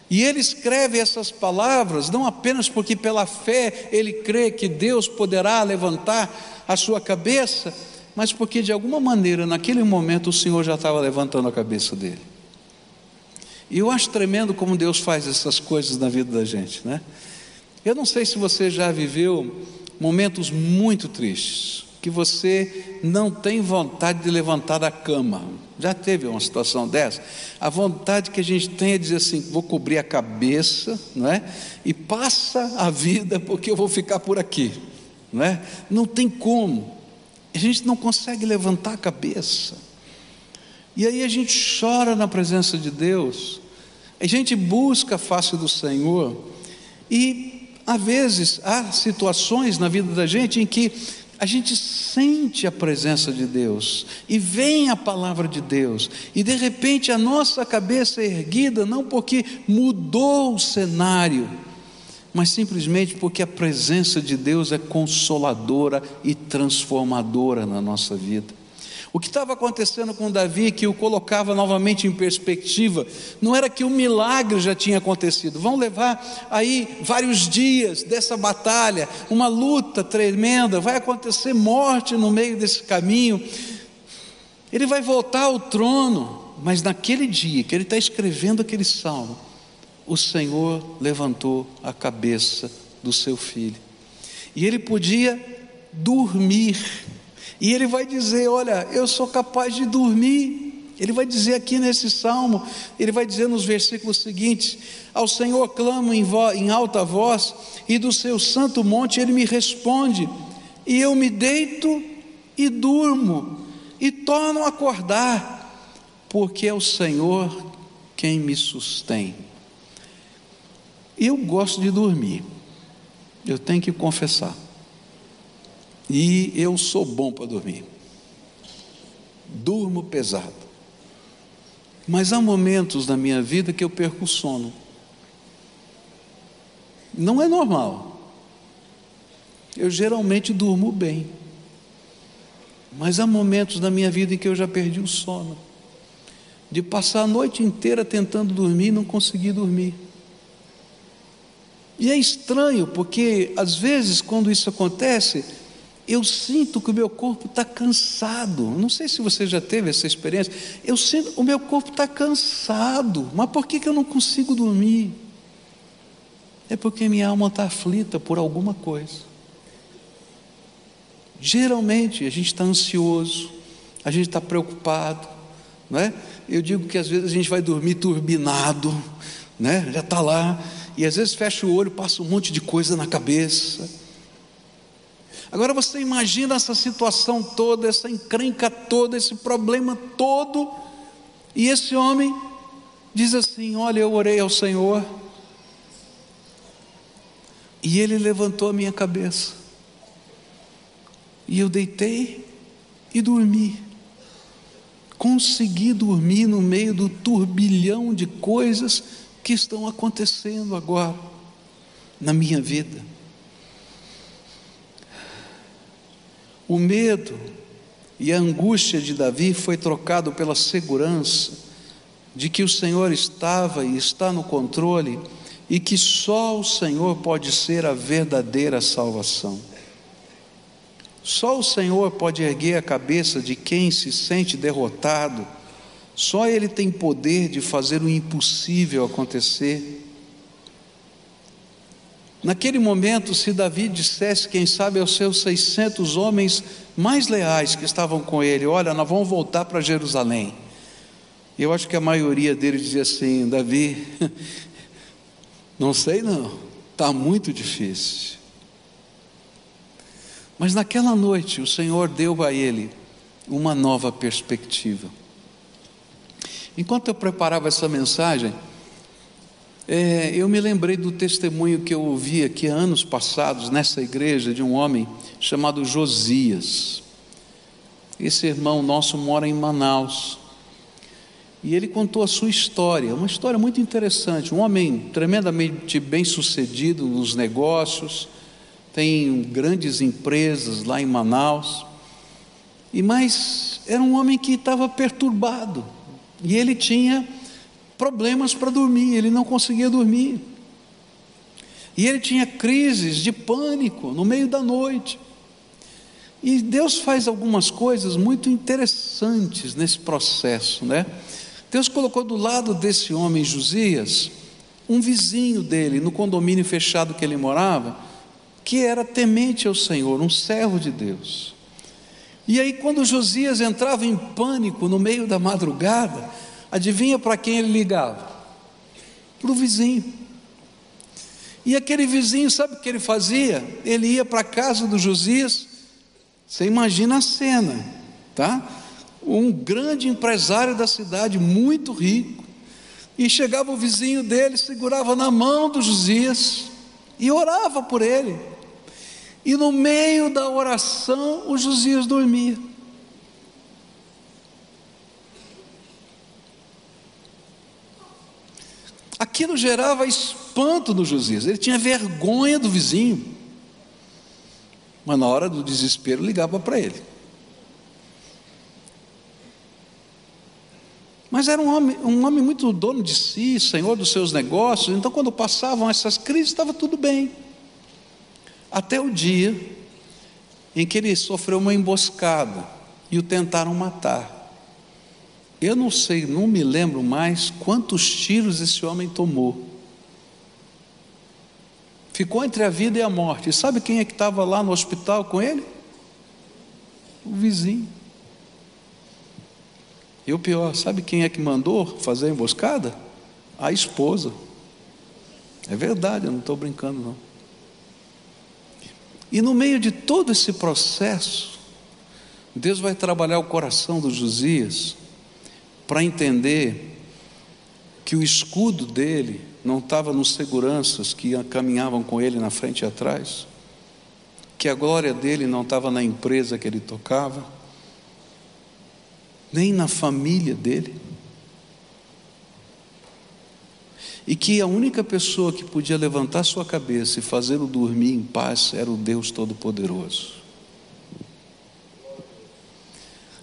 E 0.09 0.23
ele 0.23 0.39
escreve 0.39 0.99
essas 0.99 1.31
palavras 1.31 2.09
não 2.09 2.27
apenas 2.27 2.69
porque 2.69 2.95
pela 2.95 3.25
fé 3.25 3.89
ele 3.91 4.13
crê 4.13 4.51
que 4.51 4.67
Deus 4.67 5.07
poderá 5.07 5.63
levantar 5.63 6.63
a 6.67 6.75
sua 6.75 7.01
cabeça, 7.01 7.73
mas 8.15 8.31
porque 8.31 8.61
de 8.61 8.71
alguma 8.71 8.99
maneira 8.99 9.45
naquele 9.45 9.83
momento 9.83 10.29
o 10.29 10.33
Senhor 10.33 10.63
já 10.63 10.75
estava 10.75 10.99
levantando 10.99 11.47
a 11.47 11.51
cabeça 11.51 11.95
dele. 11.95 12.21
E 13.69 13.79
eu 13.79 13.89
acho 13.89 14.09
tremendo 14.09 14.53
como 14.53 14.77
Deus 14.77 14.99
faz 14.99 15.27
essas 15.27 15.59
coisas 15.59 15.97
na 15.97 16.07
vida 16.07 16.37
da 16.37 16.45
gente, 16.45 16.81
né? 16.85 17.01
Eu 17.83 17.95
não 17.95 18.05
sei 18.05 18.25
se 18.25 18.37
você 18.37 18.69
já 18.69 18.91
viveu 18.91 19.65
momentos 19.99 20.51
muito 20.51 21.07
tristes, 21.07 21.84
que 22.05 22.09
você 22.11 22.99
não 23.01 23.31
tem 23.31 23.61
vontade 23.61 24.21
de 24.21 24.29
levantar 24.29 24.77
da 24.77 24.91
cama. 24.91 25.43
Já 25.79 25.91
teve 25.91 26.27
uma 26.27 26.39
situação 26.39 26.87
dessa? 26.87 27.19
A 27.59 27.67
vontade 27.67 28.29
que 28.29 28.39
a 28.39 28.43
gente 28.43 28.69
tem 28.69 28.91
é 28.91 28.97
dizer 28.99 29.15
assim: 29.15 29.41
vou 29.49 29.63
cobrir 29.63 29.97
a 29.97 30.03
cabeça, 30.03 30.99
não 31.15 31.27
é? 31.27 31.43
E 31.83 31.95
passa 31.95 32.75
a 32.77 32.91
vida 32.91 33.39
porque 33.39 33.71
eu 33.71 33.75
vou 33.75 33.87
ficar 33.87 34.19
por 34.19 34.37
aqui, 34.37 34.71
não 35.33 35.43
é? 35.43 35.59
Não 35.89 36.05
tem 36.05 36.29
como. 36.29 36.95
A 37.55 37.57
gente 37.57 37.87
não 37.87 37.95
consegue 37.95 38.45
levantar 38.45 38.93
a 38.93 38.97
cabeça. 38.97 39.75
E 40.95 41.07
aí 41.07 41.23
a 41.23 41.27
gente 41.27 41.79
chora 41.79 42.15
na 42.15 42.27
presença 42.27 42.77
de 42.77 42.91
Deus, 42.91 43.59
a 44.19 44.27
gente 44.27 44.55
busca 44.55 45.15
a 45.15 45.17
face 45.17 45.57
do 45.57 45.67
Senhor, 45.67 46.51
e 47.09 47.67
às 47.87 47.99
vezes 47.99 48.61
há 48.63 48.91
situações 48.91 49.79
na 49.79 49.87
vida 49.89 50.13
da 50.13 50.27
gente 50.27 50.59
em 50.59 50.67
que 50.67 50.91
a 51.39 51.45
gente 51.45 51.75
sente 51.75 52.65
a 52.65 52.71
presença 52.71 53.31
de 53.31 53.45
Deus 53.45 54.05
e 54.27 54.39
vem 54.39 54.89
a 54.89 54.95
palavra 54.95 55.47
de 55.47 55.61
Deus, 55.61 56.09
e 56.33 56.43
de 56.43 56.55
repente 56.55 57.11
a 57.11 57.17
nossa 57.17 57.65
cabeça 57.65 58.21
é 58.21 58.25
erguida 58.25 58.85
não 58.85 59.03
porque 59.03 59.45
mudou 59.67 60.55
o 60.55 60.59
cenário, 60.59 61.49
mas 62.33 62.49
simplesmente 62.49 63.15
porque 63.15 63.41
a 63.41 63.47
presença 63.47 64.21
de 64.21 64.35
Deus 64.35 64.71
é 64.71 64.77
consoladora 64.77 66.01
e 66.23 66.35
transformadora 66.35 67.65
na 67.65 67.81
nossa 67.81 68.15
vida. 68.15 68.53
O 69.15 69.19
que 69.19 69.27
estava 69.27 69.53
acontecendo 69.53 70.13
com 70.13 70.29
Davi, 70.29 70.73
que 70.73 70.85
o 70.85 70.93
colocava 70.93 71.55
novamente 71.55 72.05
em 72.05 72.11
perspectiva, 72.11 73.07
não 73.41 73.55
era 73.55 73.69
que 73.69 73.85
o 73.85 73.89
milagre 73.89 74.59
já 74.59 74.75
tinha 74.75 74.97
acontecido, 74.97 75.57
vão 75.57 75.77
levar 75.77 76.45
aí 76.51 76.97
vários 77.01 77.47
dias 77.47 78.03
dessa 78.03 78.35
batalha, 78.35 79.07
uma 79.29 79.47
luta 79.47 80.03
tremenda, 80.03 80.81
vai 80.81 80.97
acontecer 80.97 81.53
morte 81.53 82.17
no 82.17 82.29
meio 82.29 82.57
desse 82.57 82.83
caminho, 82.83 83.41
ele 84.69 84.85
vai 84.85 85.01
voltar 85.01 85.43
ao 85.43 85.61
trono, 85.61 86.53
mas 86.61 86.81
naquele 86.81 87.25
dia 87.25 87.63
que 87.63 87.73
ele 87.73 87.85
está 87.85 87.97
escrevendo 87.97 88.63
aquele 88.63 88.83
salmo, 88.83 89.39
o 90.05 90.17
Senhor 90.17 90.97
levantou 90.99 91.65
a 91.81 91.93
cabeça 91.93 92.69
do 93.01 93.13
seu 93.13 93.37
filho, 93.37 93.77
e 94.53 94.65
ele 94.65 94.77
podia 94.77 95.41
dormir, 95.93 96.77
e 97.59 97.73
ele 97.73 97.87
vai 97.87 98.05
dizer: 98.05 98.47
Olha, 98.47 98.87
eu 98.91 99.07
sou 99.07 99.27
capaz 99.27 99.75
de 99.75 99.85
dormir. 99.85 100.73
Ele 100.97 101.11
vai 101.11 101.25
dizer 101.25 101.55
aqui 101.55 101.77
nesse 101.77 102.09
salmo, 102.09 102.65
ele 102.97 103.11
vai 103.11 103.25
dizer 103.25 103.49
nos 103.49 103.65
versículos 103.65 104.17
seguintes: 104.17 104.77
Ao 105.13 105.27
Senhor 105.27 105.67
clamo 105.69 106.13
em, 106.13 106.25
em 106.55 106.69
alta 106.69 107.03
voz, 107.03 107.53
e 107.87 107.97
do 107.97 108.13
seu 108.13 108.39
santo 108.39 108.83
monte 108.83 109.19
ele 109.19 109.33
me 109.33 109.45
responde, 109.45 110.29
e 110.85 110.99
eu 110.99 111.13
me 111.13 111.29
deito 111.29 112.01
e 112.57 112.69
durmo, 112.69 113.59
e 113.99 114.09
torno 114.09 114.63
a 114.63 114.69
acordar, 114.69 115.85
porque 116.29 116.67
é 116.67 116.73
o 116.73 116.79
Senhor 116.79 117.73
quem 118.15 118.39
me 118.39 118.55
sustém. 118.55 119.35
Eu 121.17 121.35
gosto 121.35 121.81
de 121.81 121.91
dormir, 121.91 122.41
eu 123.45 123.59
tenho 123.59 123.81
que 123.81 123.91
confessar. 123.91 124.64
E 126.09 126.51
eu 126.55 126.77
sou 126.77 127.03
bom 127.05 127.31
para 127.31 127.45
dormir. 127.45 127.83
Durmo 129.47 130.03
pesado. 130.03 130.53
Mas 132.07 132.31
há 132.31 132.39
momentos 132.39 133.07
na 133.07 133.17
minha 133.17 133.41
vida 133.41 133.73
que 133.73 133.83
eu 133.83 133.89
perco 133.89 134.25
o 134.25 134.27
sono. 134.27 134.71
Não 137.13 137.41
é 137.41 137.47
normal. 137.47 138.31
Eu 139.75 139.89
geralmente 139.89 140.53
durmo 140.53 140.91
bem. 140.91 141.27
Mas 142.97 143.19
há 143.19 143.25
momentos 143.25 143.79
na 143.79 143.89
minha 143.89 144.11
vida 144.11 144.33
em 144.33 144.37
que 144.37 144.47
eu 144.47 144.55
já 144.55 144.67
perdi 144.67 144.99
o 144.99 145.07
sono. 145.07 145.57
De 146.71 146.81
passar 146.81 147.23
a 147.23 147.27
noite 147.27 147.63
inteira 147.63 148.05
tentando 148.05 148.53
dormir 148.53 148.87
e 148.87 148.91
não 148.91 149.03
conseguir 149.03 149.51
dormir. 149.51 149.93
E 151.97 152.11
é 152.11 152.17
estranho, 152.17 152.85
porque 152.87 153.53
às 153.55 153.75
vezes, 153.75 154.21
quando 154.21 154.51
isso 154.51 154.69
acontece, 154.69 155.45
eu 156.07 156.23
sinto 156.23 156.79
que 156.79 156.91
o 156.91 156.93
meu 156.93 157.09
corpo 157.09 157.47
está 157.47 157.65
cansado. 157.65 158.63
Não 158.63 158.89
sei 158.89 159.07
se 159.07 159.21
você 159.21 159.47
já 159.47 159.59
teve 159.59 159.89
essa 159.89 160.05
experiência. 160.05 160.53
Eu 160.83 160.95
sinto, 160.95 161.33
o 161.35 161.43
meu 161.43 161.59
corpo 161.59 161.89
está 161.89 162.07
cansado. 162.07 163.29
Mas 163.33 163.49
por 163.49 163.65
que, 163.65 163.79
que 163.79 163.89
eu 163.89 163.93
não 163.93 164.03
consigo 164.03 164.53
dormir? 164.53 165.11
É 166.69 166.75
porque 166.75 167.09
minha 167.09 167.27
alma 167.27 167.47
está 167.47 167.63
aflita 167.63 168.19
por 168.19 168.37
alguma 168.37 168.73
coisa. 168.73 169.35
Geralmente 171.41 172.25
a 172.25 172.29
gente 172.29 172.47
está 172.47 172.63
ansioso, 172.63 173.51
a 174.03 174.11
gente 174.11 174.27
está 174.27 174.39
preocupado, 174.39 175.27
não 175.89 175.99
é? 175.99 176.13
Eu 176.47 176.61
digo 176.61 176.87
que 176.87 176.97
às 176.97 177.07
vezes 177.07 177.25
a 177.25 177.33
gente 177.33 177.49
vai 177.49 177.61
dormir 177.61 177.95
turbinado, 177.95 178.95
né? 179.59 179.91
Já 179.91 179.99
está 179.99 180.21
lá 180.21 180.63
e 180.95 181.05
às 181.05 181.17
vezes 181.17 181.33
fecha 181.33 181.65
o 181.67 181.75
olho, 181.75 181.91
passa 181.91 182.21
um 182.23 182.25
monte 182.25 182.53
de 182.53 182.61
coisa 182.61 182.95
na 182.95 183.05
cabeça 183.05 184.04
Agora 185.55 185.73
você 185.73 186.01
imagina 186.01 186.55
essa 186.55 186.75
situação 186.75 187.41
toda, 187.41 187.87
essa 187.87 188.09
encrenca 188.09 188.69
toda, 188.69 189.15
esse 189.15 189.35
problema 189.35 189.95
todo, 189.95 190.69
e 191.55 191.69
esse 191.69 191.95
homem 191.95 192.35
diz 193.13 193.33
assim: 193.33 193.77
Olha, 193.77 194.01
eu 194.01 194.11
orei 194.11 194.37
ao 194.37 194.49
Senhor, 194.49 195.01
e 197.81 198.01
Ele 198.01 198.17
levantou 198.17 198.67
a 198.67 198.73
minha 198.73 198.91
cabeça, 198.91 199.53
e 201.47 201.57
eu 201.57 201.69
deitei 201.69 202.45
e 203.13 203.21
dormi. 203.21 203.79
Consegui 205.17 205.93
dormir 205.93 206.47
no 206.47 206.61
meio 206.61 206.93
do 206.93 207.07
turbilhão 207.07 208.13
de 208.13 208.25
coisas 208.27 209.01
que 209.41 209.53
estão 209.53 209.87
acontecendo 209.87 210.75
agora 210.75 211.17
na 212.19 212.33
minha 212.33 212.61
vida. 212.61 213.14
O 216.67 216.79
medo 216.79 217.37
e 218.19 218.33
a 218.33 218.37
angústia 218.37 218.99
de 218.99 219.13
Davi 219.13 219.53
foi 219.53 219.77
trocado 219.77 220.31
pela 220.31 220.55
segurança 220.55 221.51
de 222.35 222.49
que 222.49 222.63
o 222.63 222.69
Senhor 222.69 223.11
estava 223.11 223.85
e 223.85 223.95
está 223.97 224.31
no 224.31 224.43
controle 224.43 225.19
e 225.69 225.79
que 225.79 225.97
só 225.97 226.59
o 226.59 226.63
Senhor 226.63 227.17
pode 227.17 227.51
ser 227.51 227.85
a 227.85 227.93
verdadeira 227.93 228.81
salvação. 228.81 229.59
Só 231.23 231.57
o 231.57 231.63
Senhor 231.63 232.11
pode 232.11 232.43
erguer 232.43 232.77
a 232.77 232.81
cabeça 232.81 233.41
de 233.41 233.55
quem 233.55 233.89
se 233.89 234.11
sente 234.11 234.55
derrotado, 234.55 235.45
só 236.13 236.47
Ele 236.47 236.67
tem 236.67 236.91
poder 236.91 237.49
de 237.49 237.61
fazer 237.61 238.01
o 238.01 238.09
impossível 238.09 239.05
acontecer. 239.05 240.04
Naquele 242.45 242.77
momento, 242.77 243.33
se 243.33 243.51
Davi 243.51 243.89
dissesse, 243.89 244.47
quem 244.47 244.67
sabe, 244.67 244.99
aos 244.99 245.15
seus 245.15 245.41
600 245.41 246.15
homens 246.15 246.63
mais 246.95 247.27
leais 247.27 247.75
que 247.75 247.83
estavam 247.83 248.19
com 248.19 248.43
ele: 248.43 248.67
Olha, 248.67 248.93
nós 248.93 249.09
vamos 249.09 249.27
voltar 249.27 249.65
para 249.65 249.81
Jerusalém. 249.81 250.53
Eu 251.57 251.73
acho 251.73 251.87
que 251.87 251.95
a 251.95 251.99
maioria 251.99 252.53
deles 252.53 252.83
dizia 252.83 253.01
assim: 253.01 253.49
Davi, 253.49 254.07
não 255.79 255.91
sei 255.91 256.21
não, 256.21 256.59
está 256.91 257.11
muito 257.11 257.51
difícil. 257.51 258.37
Mas 260.59 260.75
naquela 260.75 261.15
noite, 261.15 261.61
o 261.61 261.67
Senhor 261.67 262.07
deu 262.07 262.43
a 262.43 262.53
ele 262.53 262.91
uma 263.47 263.73
nova 263.73 264.11
perspectiva. 264.11 265.09
Enquanto 266.77 267.07
eu 267.07 267.15
preparava 267.15 267.69
essa 267.69 267.89
mensagem, 267.89 268.53
é, 269.87 270.31
eu 270.33 270.49
me 270.49 270.59
lembrei 270.59 270.97
do 270.97 271.11
testemunho 271.11 271.81
que 271.81 271.93
eu 271.93 272.01
ouvi 272.01 272.43
aqui 272.43 272.65
anos 272.65 273.03
passados 273.03 273.69
nessa 273.69 274.01
igreja 274.01 274.51
de 274.51 274.63
um 274.63 274.73
homem 274.73 275.07
chamado 275.39 275.85
Josias. 275.85 277.03
Esse 278.19 278.47
irmão 278.47 278.81
nosso 278.81 279.15
mora 279.15 279.47
em 279.47 279.53
Manaus. 279.53 280.39
E 281.63 281.75
ele 281.75 281.87
contou 281.87 282.23
a 282.23 282.27
sua 282.27 282.49
história, 282.49 283.13
uma 283.13 283.27
história 283.27 283.59
muito 283.59 283.79
interessante. 283.79 284.55
Um 284.55 284.59
homem 284.59 285.09
tremendamente 285.13 285.99
bem 285.99 286.23
sucedido 286.23 287.05
nos 287.05 287.35
negócios, 287.35 288.27
tem 288.91 289.43
grandes 289.43 290.01
empresas 290.01 290.83
lá 290.83 290.99
em 290.99 291.05
Manaus. 291.05 291.85
E 292.91 293.03
mas 293.03 293.81
era 293.85 294.01
um 294.01 294.15
homem 294.15 294.37
que 294.37 294.53
estava 294.53 294.89
perturbado. 294.89 295.85
E 296.43 296.55
ele 296.55 296.73
tinha 296.73 297.27
problemas 297.97 298.53
para 298.53 298.69
dormir, 298.69 299.15
ele 299.15 299.29
não 299.29 299.43
conseguia 299.43 299.89
dormir. 299.89 300.39
E 301.97 302.07
ele 302.07 302.19
tinha 302.19 302.45
crises 302.45 303.17
de 303.17 303.31
pânico 303.31 304.11
no 304.11 304.25
meio 304.25 304.47
da 304.47 304.61
noite. 304.61 305.19
E 306.43 306.61
Deus 306.61 306.99
faz 306.99 307.27
algumas 307.27 307.71
coisas 307.71 308.17
muito 308.17 308.49
interessantes 308.49 309.73
nesse 309.75 309.99
processo, 309.99 310.85
né? 310.85 311.05
Deus 311.71 311.87
colocou 311.87 312.23
do 312.23 312.35
lado 312.35 312.73
desse 312.73 313.13
homem 313.13 313.43
Josias 313.43 314.31
um 314.87 315.01
vizinho 315.01 315.63
dele, 315.63 315.99
no 315.99 316.11
condomínio 316.11 316.63
fechado 316.63 317.13
que 317.13 317.25
ele 317.25 317.37
morava, 317.37 317.97
que 318.63 318.83
era 318.83 319.03
temente 319.03 319.67
ao 319.67 319.75
Senhor, 319.75 320.21
um 320.21 320.29
servo 320.29 320.79
de 320.79 320.91
Deus. 320.91 321.55
E 322.47 322.59
aí, 322.59 322.73
quando 322.73 323.03
Josias 323.03 323.59
entrava 323.59 324.05
em 324.05 324.15
pânico 324.15 324.87
no 324.87 324.99
meio 324.99 325.27
da 325.27 325.39
madrugada, 325.39 326.29
adivinha 326.75 327.17
para 327.17 327.37
quem 327.37 327.59
ele 327.59 327.71
ligava? 327.71 328.29
Para 329.39 329.49
o 329.49 329.55
vizinho. 329.55 330.13
E 331.65 331.73
aquele 331.73 332.05
vizinho, 332.05 332.51
sabe 332.51 332.75
o 332.75 332.79
que 332.81 332.89
ele 332.89 332.99
fazia? 332.99 333.63
Ele 333.85 334.07
ia 334.07 334.25
para 334.25 334.41
a 334.41 334.43
casa 334.43 334.85
do 334.85 334.99
Josias, 334.99 335.67
você 336.45 336.65
imagina 336.65 337.17
a 337.17 337.21
cena, 337.21 337.83
tá? 338.35 338.61
Um 339.23 339.53
grande 339.53 340.09
empresário 340.09 340.75
da 340.75 340.85
cidade, 340.85 341.39
muito 341.39 341.93
rico, 341.93 342.43
e 343.17 343.29
chegava 343.29 343.71
o 343.71 343.77
vizinho 343.77 344.21
dele, 344.21 344.57
segurava 344.57 345.15
na 345.15 345.31
mão 345.31 345.69
do 345.69 345.81
Josias 345.81 346.65
e 347.17 347.31
orava 347.31 347.81
por 347.83 348.01
ele. 348.01 348.37
E 349.45 349.55
no 349.55 349.71
meio 349.71 350.29
da 350.29 350.49
oração, 350.49 351.49
o 351.49 351.57
Josias 351.57 352.05
dormia. 352.05 352.57
Aquilo 359.17 359.55
gerava 359.55 360.05
espanto 360.05 360.93
no 360.93 361.05
Josias, 361.05 361.45
ele 361.45 361.57
tinha 361.57 361.77
vergonha 361.77 362.59
do 362.59 362.69
vizinho. 362.69 363.33
Mas 365.05 365.17
na 365.17 365.27
hora 365.27 365.49
do 365.49 365.63
desespero 365.63 366.23
ligava 366.23 366.59
para 366.59 366.79
ele. 366.79 367.01
Mas 371.31 371.47
era 371.47 371.61
um 371.61 371.73
homem, 371.73 371.97
um 371.97 372.25
homem 372.25 372.43
muito 372.43 372.71
dono 372.71 373.03
de 373.03 373.13
si, 373.13 373.59
senhor 373.59 373.95
dos 373.95 374.11
seus 374.11 374.31
negócios, 374.31 374.97
então 374.97 375.11
quando 375.11 375.31
passavam 375.31 375.89
essas 375.89 376.17
crises 376.17 376.47
estava 376.47 376.73
tudo 376.73 376.97
bem. 376.97 377.31
Até 378.71 378.99
o 378.99 379.11
dia 379.11 379.75
em 380.75 380.85
que 380.85 380.97
ele 380.97 381.15
sofreu 381.15 381.57
uma 381.57 381.73
emboscada 381.73 382.65
e 383.09 383.17
o 383.17 383.23
tentaram 383.23 383.73
matar. 383.73 384.34
Eu 385.65 385.75
não 385.75 385.89
sei, 385.89 386.27
não 386.27 386.45
me 386.45 386.63
lembro 386.63 387.01
mais 387.01 387.49
quantos 387.49 388.07
tiros 388.07 388.61
esse 388.61 388.85
homem 388.85 389.09
tomou. 389.09 389.67
Ficou 392.13 392.45
entre 392.45 392.63
a 392.63 392.69
vida 392.69 392.99
e 392.99 393.01
a 393.01 393.09
morte. 393.09 393.49
E 393.49 393.53
sabe 393.53 393.81
quem 393.81 393.97
é 393.97 394.05
que 394.05 394.11
estava 394.11 394.45
lá 394.45 394.61
no 394.61 394.71
hospital 394.71 395.25
com 395.25 395.41
ele? 395.41 395.65
O 397.25 397.31
vizinho. 397.31 397.89
E 400.27 400.33
o 400.33 400.37
pior, 400.37 400.75
sabe 400.75 401.01
quem 401.01 401.23
é 401.23 401.29
que 401.29 401.41
mandou 401.41 401.97
fazer 401.97 402.27
a 402.27 402.29
emboscada? 402.29 402.95
A 403.57 403.71
esposa. 403.71 404.31
É 405.67 405.75
verdade, 405.75 406.27
eu 406.27 406.31
não 406.31 406.41
estou 406.41 406.55
brincando, 406.55 406.99
não. 406.99 407.15
E 409.31 409.41
no 409.41 409.55
meio 409.55 409.79
de 409.79 409.89
todo 409.89 410.31
esse 410.31 410.53
processo, 410.53 411.57
Deus 412.55 412.79
vai 412.79 412.93
trabalhar 412.93 413.39
o 413.39 413.45
coração 413.45 413.99
do 413.99 414.11
Josias 414.11 414.95
para 415.87 416.03
entender 416.03 416.95
que 418.03 418.15
o 418.15 418.23
escudo 418.23 418.85
dele 418.85 419.41
não 419.63 419.79
estava 419.79 420.13
nos 420.13 420.33
seguranças 420.33 421.13
que 421.13 421.31
caminhavam 421.45 422.03
com 422.03 422.21
ele 422.21 422.39
na 422.39 422.51
frente 422.51 422.81
e 422.81 422.85
atrás, 422.85 423.47
que 424.57 424.69
a 424.69 424.75
glória 424.75 425.13
dele 425.13 425.47
não 425.47 425.63
estava 425.63 425.89
na 425.89 426.03
empresa 426.03 426.57
que 426.57 426.67
ele 426.67 426.79
tocava, 426.79 427.45
nem 429.51 429.73
na 429.73 429.87
família 429.87 430.53
dele. 430.53 430.95
E 434.27 434.35
que 434.35 434.59
a 434.59 434.65
única 434.65 435.03
pessoa 435.03 435.53
que 435.53 435.63
podia 435.63 435.97
levantar 435.97 436.43
sua 436.43 436.65
cabeça 436.65 437.19
e 437.19 437.21
fazê-lo 437.21 437.67
dormir 437.67 438.13
em 438.13 438.23
paz 438.23 438.73
era 438.73 438.89
o 438.89 438.97
Deus 438.97 439.29
Todo-Poderoso. 439.29 440.44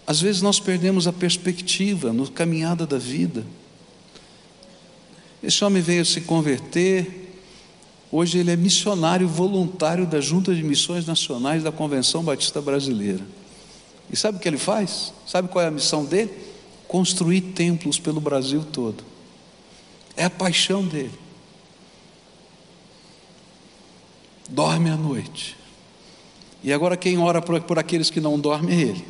Às 0.07 0.21
vezes 0.21 0.43
nós 0.43 0.59
perdemos 0.59 1.07
a 1.07 1.13
perspectiva 1.13 2.13
no 2.13 2.31
caminhada 2.31 2.87
da 2.87 2.99
vida. 2.99 3.45
Esse 5.43 5.65
homem 5.65 5.83
veio 5.83 6.05
se 6.05 6.21
converter, 6.21 7.37
hoje 8.11 8.39
ele 8.39 8.51
é 8.51 8.57
missionário 8.57 9.29
voluntário 9.29 10.07
da 10.07 10.21
Junta 10.21 10.55
de 10.55 10.63
Missões 10.63 11.07
Nacionais 11.07 11.63
da 11.63 11.73
Convenção 11.73 12.23
Batista 12.23 12.61
Brasileira. 12.61 13.25
E 14.13 14.17
sabe 14.17 14.39
o 14.39 14.41
que 14.41 14.49
ele 14.49 14.59
faz? 14.59 15.13
Sabe 15.27 15.49
qual 15.49 15.65
é 15.65 15.69
a 15.69 15.71
missão 15.71 16.05
dele? 16.05 16.31
Construir 16.87 17.41
templos 17.41 17.99
pelo 17.99 18.21
Brasil 18.21 18.65
todo. 18.65 19.03
É 20.17 20.25
a 20.25 20.31
paixão 20.31 20.85
dele. 20.85 21.19
Dorme 24.49 24.91
à 24.91 24.97
noite. 24.97 25.57
E 26.63 26.73
agora 26.73 26.97
quem 26.97 27.19
ora 27.19 27.41
por, 27.41 27.61
por 27.63 27.79
aqueles 27.79 28.11
que 28.11 28.21
não 28.21 28.39
dormem 28.39 28.77
é 28.77 28.83
ele. 28.83 29.05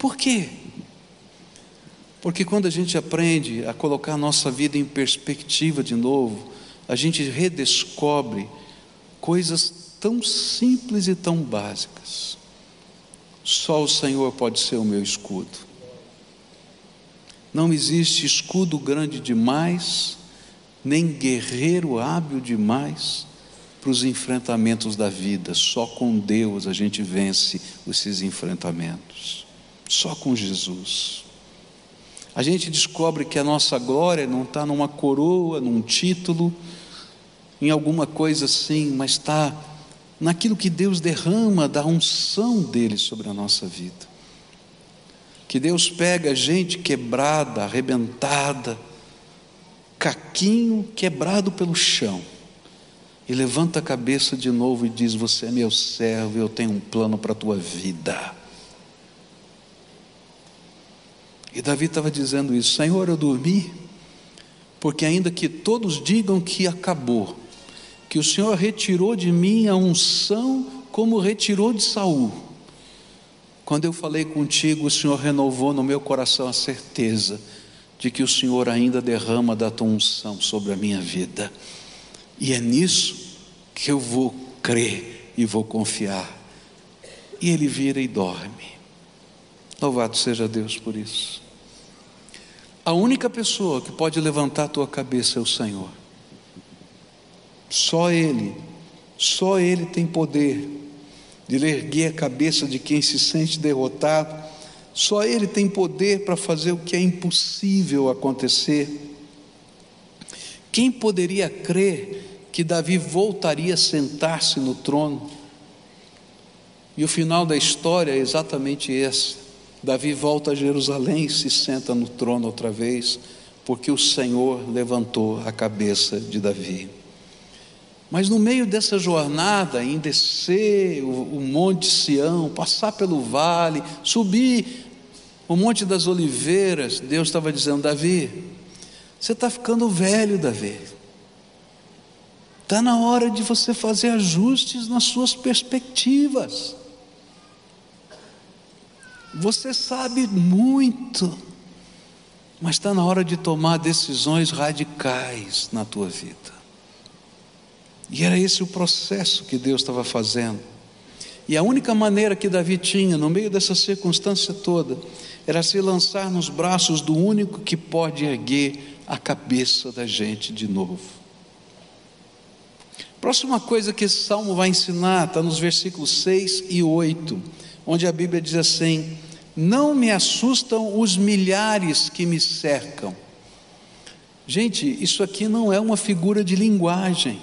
Por 0.00 0.16
quê? 0.16 0.48
Porque 2.22 2.42
quando 2.42 2.64
a 2.64 2.70
gente 2.70 2.96
aprende 2.96 3.66
a 3.66 3.74
colocar 3.74 4.14
a 4.14 4.16
nossa 4.16 4.50
vida 4.50 4.78
em 4.78 4.84
perspectiva 4.84 5.84
de 5.84 5.94
novo, 5.94 6.50
a 6.88 6.96
gente 6.96 7.22
redescobre 7.22 8.48
coisas 9.20 9.94
tão 10.00 10.22
simples 10.22 11.06
e 11.06 11.14
tão 11.14 11.36
básicas. 11.36 12.38
Só 13.44 13.84
o 13.84 13.88
Senhor 13.88 14.32
pode 14.32 14.58
ser 14.58 14.76
o 14.76 14.84
meu 14.84 15.02
escudo. 15.02 15.68
Não 17.52 17.70
existe 17.70 18.24
escudo 18.24 18.78
grande 18.78 19.20
demais, 19.20 20.16
nem 20.82 21.08
guerreiro 21.08 21.98
hábil 21.98 22.40
demais 22.40 23.26
para 23.82 23.90
os 23.90 24.02
enfrentamentos 24.02 24.96
da 24.96 25.10
vida. 25.10 25.52
Só 25.52 25.86
com 25.86 26.18
Deus 26.18 26.66
a 26.66 26.72
gente 26.72 27.02
vence 27.02 27.60
esses 27.86 28.22
enfrentamentos. 28.22 29.49
Só 29.90 30.14
com 30.14 30.36
Jesus. 30.36 31.24
A 32.32 32.44
gente 32.44 32.70
descobre 32.70 33.24
que 33.24 33.40
a 33.40 33.42
nossa 33.42 33.76
glória 33.76 34.24
não 34.24 34.44
está 34.44 34.64
numa 34.64 34.86
coroa, 34.86 35.60
num 35.60 35.82
título, 35.82 36.54
em 37.60 37.70
alguma 37.70 38.06
coisa 38.06 38.44
assim, 38.44 38.92
mas 38.92 39.10
está 39.10 39.52
naquilo 40.20 40.54
que 40.54 40.70
Deus 40.70 41.00
derrama 41.00 41.68
da 41.68 41.84
unção 41.84 42.62
dele 42.62 42.96
sobre 42.96 43.28
a 43.28 43.34
nossa 43.34 43.66
vida. 43.66 44.08
Que 45.48 45.58
Deus 45.58 45.90
pega 45.90 46.36
gente 46.36 46.78
quebrada, 46.78 47.64
arrebentada, 47.64 48.78
caquinho 49.98 50.84
quebrado 50.94 51.50
pelo 51.50 51.74
chão, 51.74 52.22
e 53.28 53.34
levanta 53.34 53.80
a 53.80 53.82
cabeça 53.82 54.36
de 54.36 54.52
novo 54.52 54.86
e 54.86 54.88
diz: 54.88 55.14
Você 55.14 55.46
é 55.46 55.50
meu 55.50 55.68
servo, 55.68 56.38
eu 56.38 56.48
tenho 56.48 56.70
um 56.70 56.80
plano 56.80 57.18
para 57.18 57.32
a 57.32 57.34
tua 57.34 57.56
vida. 57.56 58.38
E 61.54 61.60
Davi 61.60 61.86
estava 61.86 62.10
dizendo 62.10 62.54
isso: 62.54 62.76
Senhor, 62.76 63.08
eu 63.08 63.16
dormi, 63.16 63.70
porque 64.78 65.04
ainda 65.04 65.30
que 65.30 65.48
todos 65.48 66.02
digam 66.02 66.40
que 66.40 66.66
acabou, 66.66 67.36
que 68.08 68.18
o 68.18 68.24
Senhor 68.24 68.56
retirou 68.56 69.16
de 69.16 69.32
mim 69.32 69.66
a 69.66 69.74
unção 69.74 70.66
como 70.92 71.18
retirou 71.18 71.72
de 71.72 71.82
Saul. 71.82 72.32
Quando 73.64 73.84
eu 73.84 73.92
falei 73.92 74.24
contigo, 74.24 74.86
o 74.86 74.90
Senhor 74.90 75.16
renovou 75.16 75.72
no 75.72 75.82
meu 75.82 76.00
coração 76.00 76.48
a 76.48 76.52
certeza 76.52 77.40
de 78.00 78.10
que 78.10 78.22
o 78.22 78.28
Senhor 78.28 78.68
ainda 78.68 79.00
derrama 79.00 79.54
da 79.54 79.70
tua 79.70 79.86
unção 79.86 80.40
sobre 80.40 80.72
a 80.72 80.76
minha 80.76 81.00
vida. 81.00 81.52
E 82.38 82.52
é 82.52 82.58
nisso 82.58 83.36
que 83.74 83.90
eu 83.90 84.00
vou 84.00 84.34
crer 84.62 85.32
e 85.36 85.44
vou 85.44 85.62
confiar. 85.62 86.38
E 87.40 87.50
ele 87.50 87.68
vira 87.68 88.00
e 88.00 88.08
dorme. 88.08 88.79
Louvado 89.80 90.16
seja 90.16 90.46
Deus 90.46 90.76
por 90.76 90.94
isso. 90.94 91.40
A 92.84 92.92
única 92.92 93.30
pessoa 93.30 93.80
que 93.80 93.90
pode 93.90 94.20
levantar 94.20 94.64
a 94.64 94.68
tua 94.68 94.86
cabeça 94.86 95.38
é 95.38 95.42
o 95.42 95.46
Senhor. 95.46 95.88
Só 97.68 98.10
Ele, 98.10 98.54
só 99.16 99.58
Ele 99.58 99.86
tem 99.86 100.06
poder 100.06 100.68
de 101.48 101.56
erguer 101.56 102.10
a 102.10 102.12
cabeça 102.12 102.66
de 102.66 102.78
quem 102.78 103.00
se 103.00 103.18
sente 103.18 103.58
derrotado. 103.58 104.44
Só 104.92 105.22
Ele 105.22 105.46
tem 105.46 105.68
poder 105.68 106.24
para 106.24 106.36
fazer 106.36 106.72
o 106.72 106.78
que 106.78 106.94
é 106.94 107.00
impossível 107.00 108.10
acontecer. 108.10 108.88
Quem 110.70 110.92
poderia 110.92 111.48
crer 111.48 112.48
que 112.52 112.62
Davi 112.62 112.98
voltaria 112.98 113.74
a 113.74 113.78
sentar-se 113.78 114.60
no 114.60 114.74
trono? 114.74 115.30
E 116.96 117.04
o 117.04 117.08
final 117.08 117.46
da 117.46 117.56
história 117.56 118.12
é 118.12 118.18
exatamente 118.18 118.92
esse. 118.92 119.39
Davi 119.82 120.12
volta 120.12 120.50
a 120.50 120.54
Jerusalém 120.54 121.24
e 121.24 121.30
se 121.30 121.48
senta 121.48 121.94
no 121.94 122.06
trono 122.06 122.46
outra 122.46 122.70
vez, 122.70 123.18
porque 123.64 123.90
o 123.90 123.96
Senhor 123.96 124.68
levantou 124.70 125.40
a 125.46 125.52
cabeça 125.52 126.20
de 126.20 126.38
Davi. 126.38 126.88
Mas 128.10 128.28
no 128.28 128.38
meio 128.38 128.66
dessa 128.66 128.98
jornada, 128.98 129.82
em 129.82 129.96
descer 129.96 131.02
o, 131.02 131.40
Monte 131.40 131.86
Sião, 131.86 132.48
passar 132.48 132.92
pelo 132.92 133.20
vale, 133.20 133.82
subir 134.02 134.86
o 135.46 135.54
Monte 135.54 135.84
das 135.84 136.06
Oliveiras, 136.08 136.98
Deus 136.98 137.28
estava 137.28 137.52
dizendo: 137.52 137.82
Davi, 137.82 138.28
você 139.18 139.32
está 139.32 139.48
ficando 139.48 139.88
velho, 139.88 140.38
Davi. 140.38 140.78
Está 142.62 142.82
na 142.82 142.98
hora 142.98 143.30
de 143.30 143.42
você 143.42 143.72
fazer 143.72 144.10
ajustes 144.10 144.88
nas 144.88 145.04
suas 145.04 145.34
perspectivas. 145.34 146.76
Você 149.34 149.72
sabe 149.72 150.26
muito, 150.26 151.38
mas 152.60 152.76
está 152.76 152.92
na 152.92 153.04
hora 153.04 153.24
de 153.24 153.36
tomar 153.36 153.78
decisões 153.78 154.50
radicais 154.50 155.68
na 155.72 155.84
tua 155.84 156.08
vida. 156.08 156.60
E 158.10 158.24
era 158.24 158.36
esse 158.36 158.62
o 158.62 158.66
processo 158.66 159.44
que 159.44 159.56
Deus 159.56 159.82
estava 159.82 160.02
fazendo. 160.02 160.58
E 161.48 161.56
a 161.56 161.62
única 161.62 161.94
maneira 161.94 162.34
que 162.34 162.48
Davi 162.48 162.76
tinha, 162.76 163.16
no 163.16 163.30
meio 163.30 163.50
dessa 163.50 163.74
circunstância 163.74 164.52
toda, 164.52 164.98
era 165.46 165.62
se 165.62 165.80
lançar 165.80 166.30
nos 166.30 166.48
braços 166.48 167.00
do 167.00 167.16
único 167.16 167.60
que 167.60 167.76
pode 167.76 168.24
erguer 168.24 168.98
a 169.06 169.16
cabeça 169.16 169.90
da 169.90 170.06
gente 170.06 170.52
de 170.52 170.68
novo. 170.68 171.00
Próxima 173.20 173.60
coisa 173.60 173.92
que 173.92 174.04
esse 174.04 174.24
salmo 174.24 174.54
vai 174.54 174.68
ensinar 174.68 175.26
está 175.28 175.42
nos 175.42 175.58
versículos 175.58 176.10
6 176.22 176.64
e 176.70 176.82
8, 176.82 177.40
onde 177.86 178.06
a 178.06 178.12
Bíblia 178.12 178.40
diz 178.40 178.54
assim: 178.54 179.16
Não 179.56 179.94
me 179.94 180.10
assustam 180.10 180.98
os 180.98 181.16
milhares 181.16 182.08
que 182.08 182.26
me 182.26 182.40
cercam. 182.40 183.14
Gente, 184.46 184.98
isso 185.00 185.22
aqui 185.22 185.46
não 185.46 185.72
é 185.72 185.78
uma 185.78 185.96
figura 185.96 186.42
de 186.42 186.56
linguagem. 186.56 187.40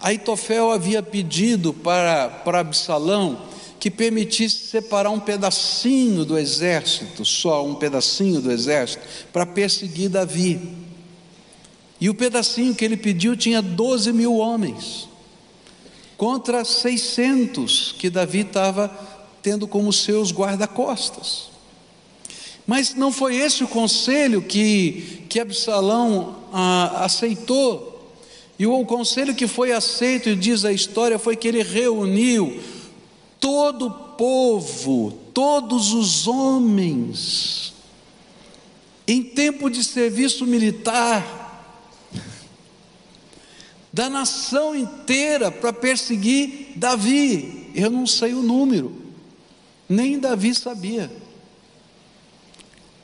Aitofel 0.00 0.70
havia 0.70 1.02
pedido 1.02 1.72
para, 1.72 2.28
para 2.28 2.60
Absalão 2.60 3.38
que 3.84 3.90
permitisse 3.90 4.68
separar 4.68 5.10
um 5.10 5.20
pedacinho 5.20 6.24
do 6.24 6.38
exército, 6.38 7.22
só 7.22 7.66
um 7.66 7.74
pedacinho 7.74 8.40
do 8.40 8.50
exército, 8.50 9.02
para 9.30 9.44
perseguir 9.44 10.08
Davi. 10.08 10.58
E 12.00 12.08
o 12.08 12.14
pedacinho 12.14 12.74
que 12.74 12.82
ele 12.82 12.96
pediu 12.96 13.36
tinha 13.36 13.60
12 13.60 14.10
mil 14.12 14.36
homens, 14.36 15.06
contra 16.16 16.64
600 16.64 17.94
que 17.98 18.08
Davi 18.10 18.40
estava 18.40 18.90
tendo 19.42 19.66
como 19.66 19.92
seus 19.92 20.32
guarda-costas. 20.32 21.50
Mas 22.66 22.94
não 22.94 23.12
foi 23.12 23.36
esse 23.36 23.62
o 23.62 23.68
conselho 23.68 24.40
que, 24.40 25.24
que 25.28 25.38
Absalão 25.38 26.36
ah, 26.52 27.04
aceitou 27.04 27.94
e 28.58 28.66
o 28.66 28.84
conselho 28.84 29.34
que 29.34 29.46
foi 29.46 29.72
aceito, 29.72 30.28
e 30.28 30.36
diz 30.36 30.64
a 30.64 30.72
história, 30.72 31.18
foi 31.18 31.36
que 31.36 31.48
ele 31.48 31.62
reuniu 31.62 32.60
todo 33.40 33.86
o 33.86 33.90
povo, 33.90 35.12
todos 35.32 35.92
os 35.92 36.28
homens, 36.28 37.74
em 39.08 39.22
tempo 39.22 39.68
de 39.68 39.82
serviço 39.82 40.46
militar, 40.46 41.43
da 43.94 44.10
nação 44.10 44.74
inteira 44.74 45.52
para 45.52 45.72
perseguir 45.72 46.72
Davi. 46.74 47.70
Eu 47.76 47.88
não 47.88 48.08
sei 48.08 48.34
o 48.34 48.42
número, 48.42 48.92
nem 49.88 50.18
Davi 50.18 50.52
sabia. 50.52 51.08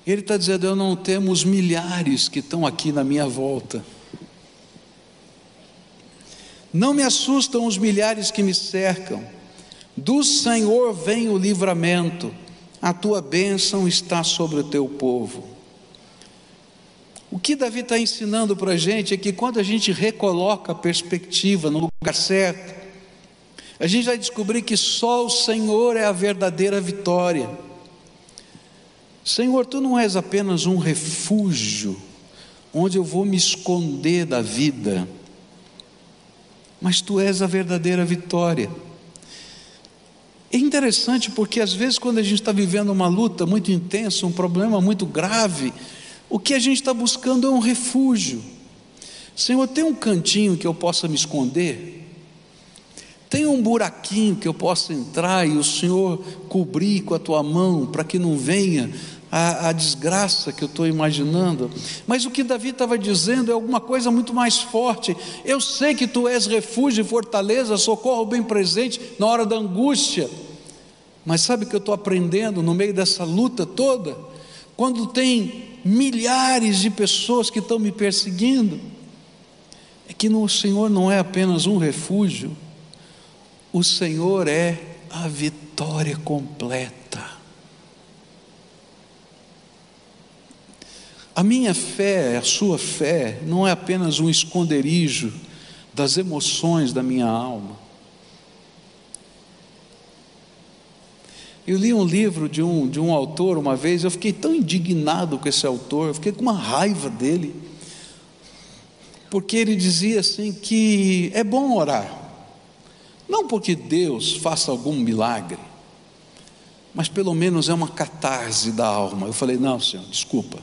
Ele 0.05 0.20
está 0.20 0.37
dizendo: 0.37 0.66
Eu 0.66 0.74
não 0.74 0.96
temos 0.96 1.44
milhares 1.44 2.29
que 2.29 2.40
estão 2.40 2.66
aqui 2.66 2.90
na 2.90 3.05
minha 3.05 3.29
volta. 3.29 3.85
Não 6.72 6.92
me 6.92 7.05
assustam 7.05 7.66
os 7.66 7.79
milhares 7.79 8.33
que 8.33 8.42
me 8.42 8.53
cercam. 8.53 9.24
Do 9.96 10.24
Senhor 10.24 10.92
vem 10.92 11.29
o 11.29 11.38
livramento, 11.38 12.35
a 12.83 12.92
tua 12.92 13.22
bênção 13.22 13.87
está 13.87 14.24
sobre 14.24 14.59
o 14.59 14.64
teu 14.64 14.88
povo. 14.88 15.46
O 17.31 17.38
que 17.38 17.55
Davi 17.55 17.81
está 17.81 17.99
ensinando 17.99 18.57
para 18.57 18.73
a 18.73 18.77
gente 18.77 19.14
é 19.14 19.16
que 19.16 19.33
quando 19.33 19.61
a 19.61 19.62
gente 19.62 19.93
recoloca 19.93 20.73
a 20.73 20.75
perspectiva 20.75 21.71
no 21.71 21.88
lugar 22.01 22.14
certo, 22.14 22.75
a 23.79 23.87
gente 23.87 24.05
vai 24.05 24.19
descobrir 24.19 24.62
que 24.62 24.77
só 24.77 25.25
o 25.25 25.31
Senhor 25.31 25.97
é 25.97 26.05
a 26.05 26.12
verdadeira 26.12 26.81
vitória. 26.81 27.49
Senhor, 29.25 29.64
tu 29.64 29.81
não 29.81 29.99
és 29.99 30.16
apenas 30.16 30.66
um 30.66 30.77
refúgio 30.77 31.97
onde 32.75 32.99
eu 32.99 33.05
vou 33.05 33.25
me 33.25 33.37
esconder 33.37 34.27
da 34.27 34.43
vida 34.43 35.07
mas 36.81 37.01
tu 37.01 37.21
és 37.21 37.43
a 37.43 37.47
verdadeira 37.47 38.05
vitória. 38.05 38.71
É 40.53 40.57
interessante 40.57 41.31
porque 41.31 41.61
às 41.61 41.73
vezes, 41.73 41.99
quando 41.99 42.19
a 42.19 42.23
gente 42.23 42.40
está 42.40 42.51
vivendo 42.51 42.90
uma 42.90 43.07
luta 43.07 43.45
muito 43.45 43.71
intensa, 43.71 44.27
um 44.27 44.33
problema 44.33 44.81
muito 44.81 45.05
grave, 45.05 45.73
o 46.31 46.38
que 46.38 46.55
a 46.55 46.59
gente 46.59 46.77
está 46.77 46.95
buscando 46.95 47.49
é 47.49 47.51
um 47.51 47.59
refúgio. 47.59 48.40
Senhor, 49.35 49.66
tem 49.66 49.83
um 49.83 49.95
cantinho 49.95 50.57
que 50.57 50.66
eu 50.66 50.73
possa 50.73 51.09
me 51.09 51.16
esconder? 51.16 52.09
Tem 53.29 53.47
um 53.47 53.61
buraquinho 53.61 54.37
que 54.37 54.47
eu 54.47 54.55
possa 54.55 54.93
entrar 54.93 55.47
e 55.47 55.57
o 55.57 55.64
Senhor 55.64 56.19
cobrir 56.49 57.03
com 57.03 57.14
a 57.14 57.19
tua 57.19 57.43
mão 57.43 57.87
para 57.87 58.05
que 58.05 58.19
não 58.19 58.37
venha 58.37 58.93
a, 59.31 59.69
a 59.69 59.73
desgraça 59.73 60.53
que 60.53 60.64
eu 60.64 60.66
estou 60.66 60.87
imaginando, 60.87 61.71
mas 62.07 62.25
o 62.25 62.31
que 62.31 62.43
Davi 62.43 62.71
estava 62.71 62.99
dizendo 62.99 63.51
é 63.51 63.55
alguma 63.55 63.81
coisa 63.81 64.11
muito 64.11 64.35
mais 64.35 64.59
forte. 64.59 65.16
Eu 65.45 65.61
sei 65.61 65.95
que 65.95 66.09
tu 66.09 66.27
és 66.27 66.47
refúgio 66.47 67.03
e 67.03 67.07
fortaleza, 67.07 67.77
socorro 67.77 68.27
bem 68.27 68.43
presente 68.43 69.01
na 69.19 69.27
hora 69.27 69.47
da 69.47 69.57
angústia, 69.57 70.29
mas 71.25 71.43
sabe 71.43 71.64
o 71.64 71.69
que 71.69 71.77
eu 71.77 71.79
estou 71.79 71.95
aprendendo 71.95 72.62
no 72.62 72.75
meio 72.75 72.93
dessa 72.93 73.23
luta 73.23 73.64
toda? 73.64 74.30
Quando 74.81 75.07
tem 75.09 75.79
milhares 75.85 76.79
de 76.79 76.88
pessoas 76.88 77.51
que 77.51 77.59
estão 77.59 77.79
me 77.79 77.93
perseguindo, 77.93 78.81
é 80.09 80.14
que 80.14 80.27
no 80.27 80.49
Senhor 80.49 80.88
não 80.88 81.12
é 81.12 81.19
apenas 81.19 81.66
um 81.66 81.77
refúgio, 81.77 82.57
o 83.75 83.85
Senhor 83.85 84.49
é 84.49 84.81
a 85.11 85.29
vitória 85.29 86.16
completa. 86.16 87.23
A 91.37 91.45
minha 91.45 91.75
fé, 91.75 92.38
a 92.38 92.43
sua 92.43 92.79
fé, 92.79 93.38
não 93.47 93.69
é 93.69 93.73
apenas 93.73 94.19
um 94.19 94.31
esconderijo 94.31 95.31
das 95.93 96.16
emoções 96.16 96.90
da 96.90 97.03
minha 97.03 97.27
alma. 97.27 97.79
Eu 101.66 101.77
li 101.77 101.92
um 101.92 102.05
livro 102.05 102.49
de 102.49 102.62
um, 102.62 102.88
de 102.88 102.99
um 102.99 103.12
autor 103.12 103.59
uma 103.59 103.77
vez, 103.77 104.03
eu 104.03 104.11
fiquei 104.11 104.33
tão 104.33 104.55
indignado 104.55 105.38
com 105.38 105.49
esse 105.49 105.66
autor, 105.66 106.09
eu 106.09 106.14
fiquei 106.14 106.33
com 106.33 106.42
uma 106.42 106.53
raiva 106.53 107.11
dele, 107.11 107.55
porque 109.31 109.57
ele 109.57 109.77
dizia 109.77 110.20
assim 110.20 110.53
que 110.53 111.31
é 111.35 111.44
bom 111.44 111.77
orar, 111.77 112.11
não 113.29 113.46
porque 113.46 113.75
Deus 113.75 114.37
faça 114.37 114.70
algum 114.70 114.94
milagre, 114.94 115.59
mas 116.94 117.09
pelo 117.09 117.35
menos 117.35 117.68
é 117.68 117.75
uma 117.75 117.88
catarse 117.88 118.73
da 118.73 118.87
alma. 118.87 119.29
Eu 119.29 119.33
falei, 119.33 119.57
não, 119.57 119.79
Senhor, 119.79 120.05
desculpa, 120.07 120.59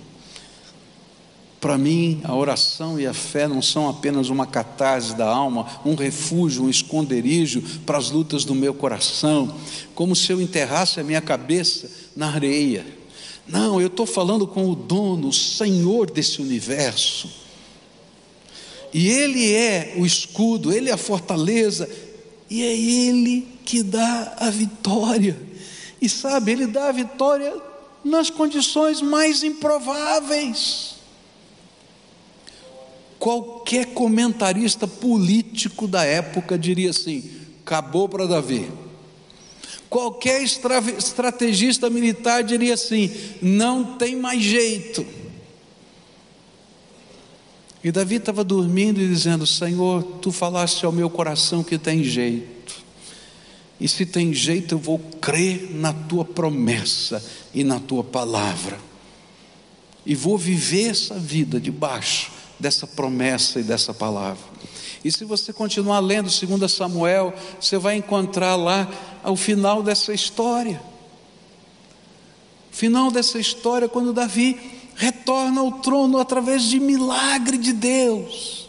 para 1.67 1.77
mim, 1.77 2.21
a 2.23 2.33
oração 2.33 2.97
e 2.97 3.05
a 3.05 3.13
fé 3.13 3.45
não 3.45 3.61
são 3.61 3.89
apenas 3.89 4.29
uma 4.29 4.47
catarse 4.47 5.13
da 5.13 5.27
alma, 5.27 5.81
um 5.83 5.95
refúgio, 5.95 6.63
um 6.63 6.69
esconderijo 6.69 7.61
para 7.85 7.97
as 7.97 8.09
lutas 8.09 8.45
do 8.45 8.55
meu 8.55 8.73
coração, 8.73 9.53
como 9.93 10.15
se 10.15 10.31
eu 10.31 10.41
enterrasse 10.41 10.97
a 10.97 11.03
minha 11.03 11.19
cabeça 11.19 11.91
na 12.15 12.29
areia. 12.29 12.85
Não, 13.45 13.81
eu 13.81 13.87
estou 13.87 14.05
falando 14.05 14.47
com 14.47 14.69
o 14.69 14.75
dono, 14.77 15.27
o 15.27 15.33
Senhor 15.33 16.09
desse 16.09 16.41
universo. 16.41 17.29
E 18.93 19.09
Ele 19.09 19.53
é 19.53 19.95
o 19.97 20.05
escudo, 20.05 20.71
Ele 20.71 20.89
é 20.89 20.93
a 20.93 20.97
fortaleza, 20.97 21.89
e 22.49 22.63
é 22.63 22.77
Ele 22.77 23.45
que 23.65 23.83
dá 23.83 24.37
a 24.39 24.49
vitória. 24.49 25.37
E 26.01 26.07
sabe, 26.07 26.53
Ele 26.53 26.65
dá 26.65 26.87
a 26.87 26.93
vitória 26.93 27.53
nas 28.05 28.29
condições 28.29 29.01
mais 29.01 29.43
improváveis. 29.43 30.95
Qualquer 33.19 33.87
comentarista 33.93 34.87
político 34.87 35.87
da 35.87 36.03
época 36.03 36.57
diria 36.57 36.91
assim: 36.91 37.23
acabou 37.65 38.07
para 38.07 38.27
Davi. 38.27 38.69
Qualquer 39.89 40.43
estrategista 40.43 41.89
militar 41.89 42.43
diria 42.43 42.75
assim: 42.75 43.11
não 43.41 43.97
tem 43.97 44.15
mais 44.15 44.41
jeito. 44.41 45.05
E 47.83 47.91
Davi 47.91 48.15
estava 48.15 48.43
dormindo 48.43 49.01
e 49.01 49.07
dizendo: 49.07 49.47
Senhor, 49.47 50.03
tu 50.21 50.31
falaste 50.31 50.85
ao 50.85 50.91
meu 50.91 51.09
coração 51.09 51.63
que 51.63 51.77
tem 51.77 52.03
jeito. 52.03 52.85
E 53.79 53.87
se 53.87 54.05
tem 54.05 54.33
jeito, 54.33 54.75
eu 54.75 54.79
vou 54.79 54.99
crer 54.99 55.71
na 55.73 55.93
tua 55.93 56.25
promessa 56.25 57.23
e 57.53 57.63
na 57.63 57.79
tua 57.79 58.03
palavra. 58.03 58.77
E 60.05 60.15
vou 60.15 60.37
viver 60.37 60.89
essa 60.89 61.15
vida 61.15 61.59
debaixo 61.59 62.36
dessa 62.59 62.87
promessa 62.87 63.59
e 63.59 63.63
dessa 63.63 63.93
palavra. 63.93 64.43
E 65.03 65.11
se 65.11 65.23
você 65.23 65.53
continuar 65.53 65.99
lendo 65.99 66.29
2 66.29 66.71
Samuel, 66.71 67.33
você 67.59 67.77
vai 67.77 67.95
encontrar 67.95 68.55
lá 68.55 68.89
o 69.23 69.35
final 69.35 69.83
dessa 69.83 70.13
história. 70.13 70.81
Final 72.71 73.09
dessa 73.09 73.39
história, 73.39 73.87
quando 73.87 74.13
Davi 74.13 74.59
retorna 74.95 75.61
ao 75.61 75.73
trono 75.73 76.17
através 76.17 76.63
de 76.63 76.79
milagre 76.79 77.57
de 77.57 77.71
Deus, 77.71 78.67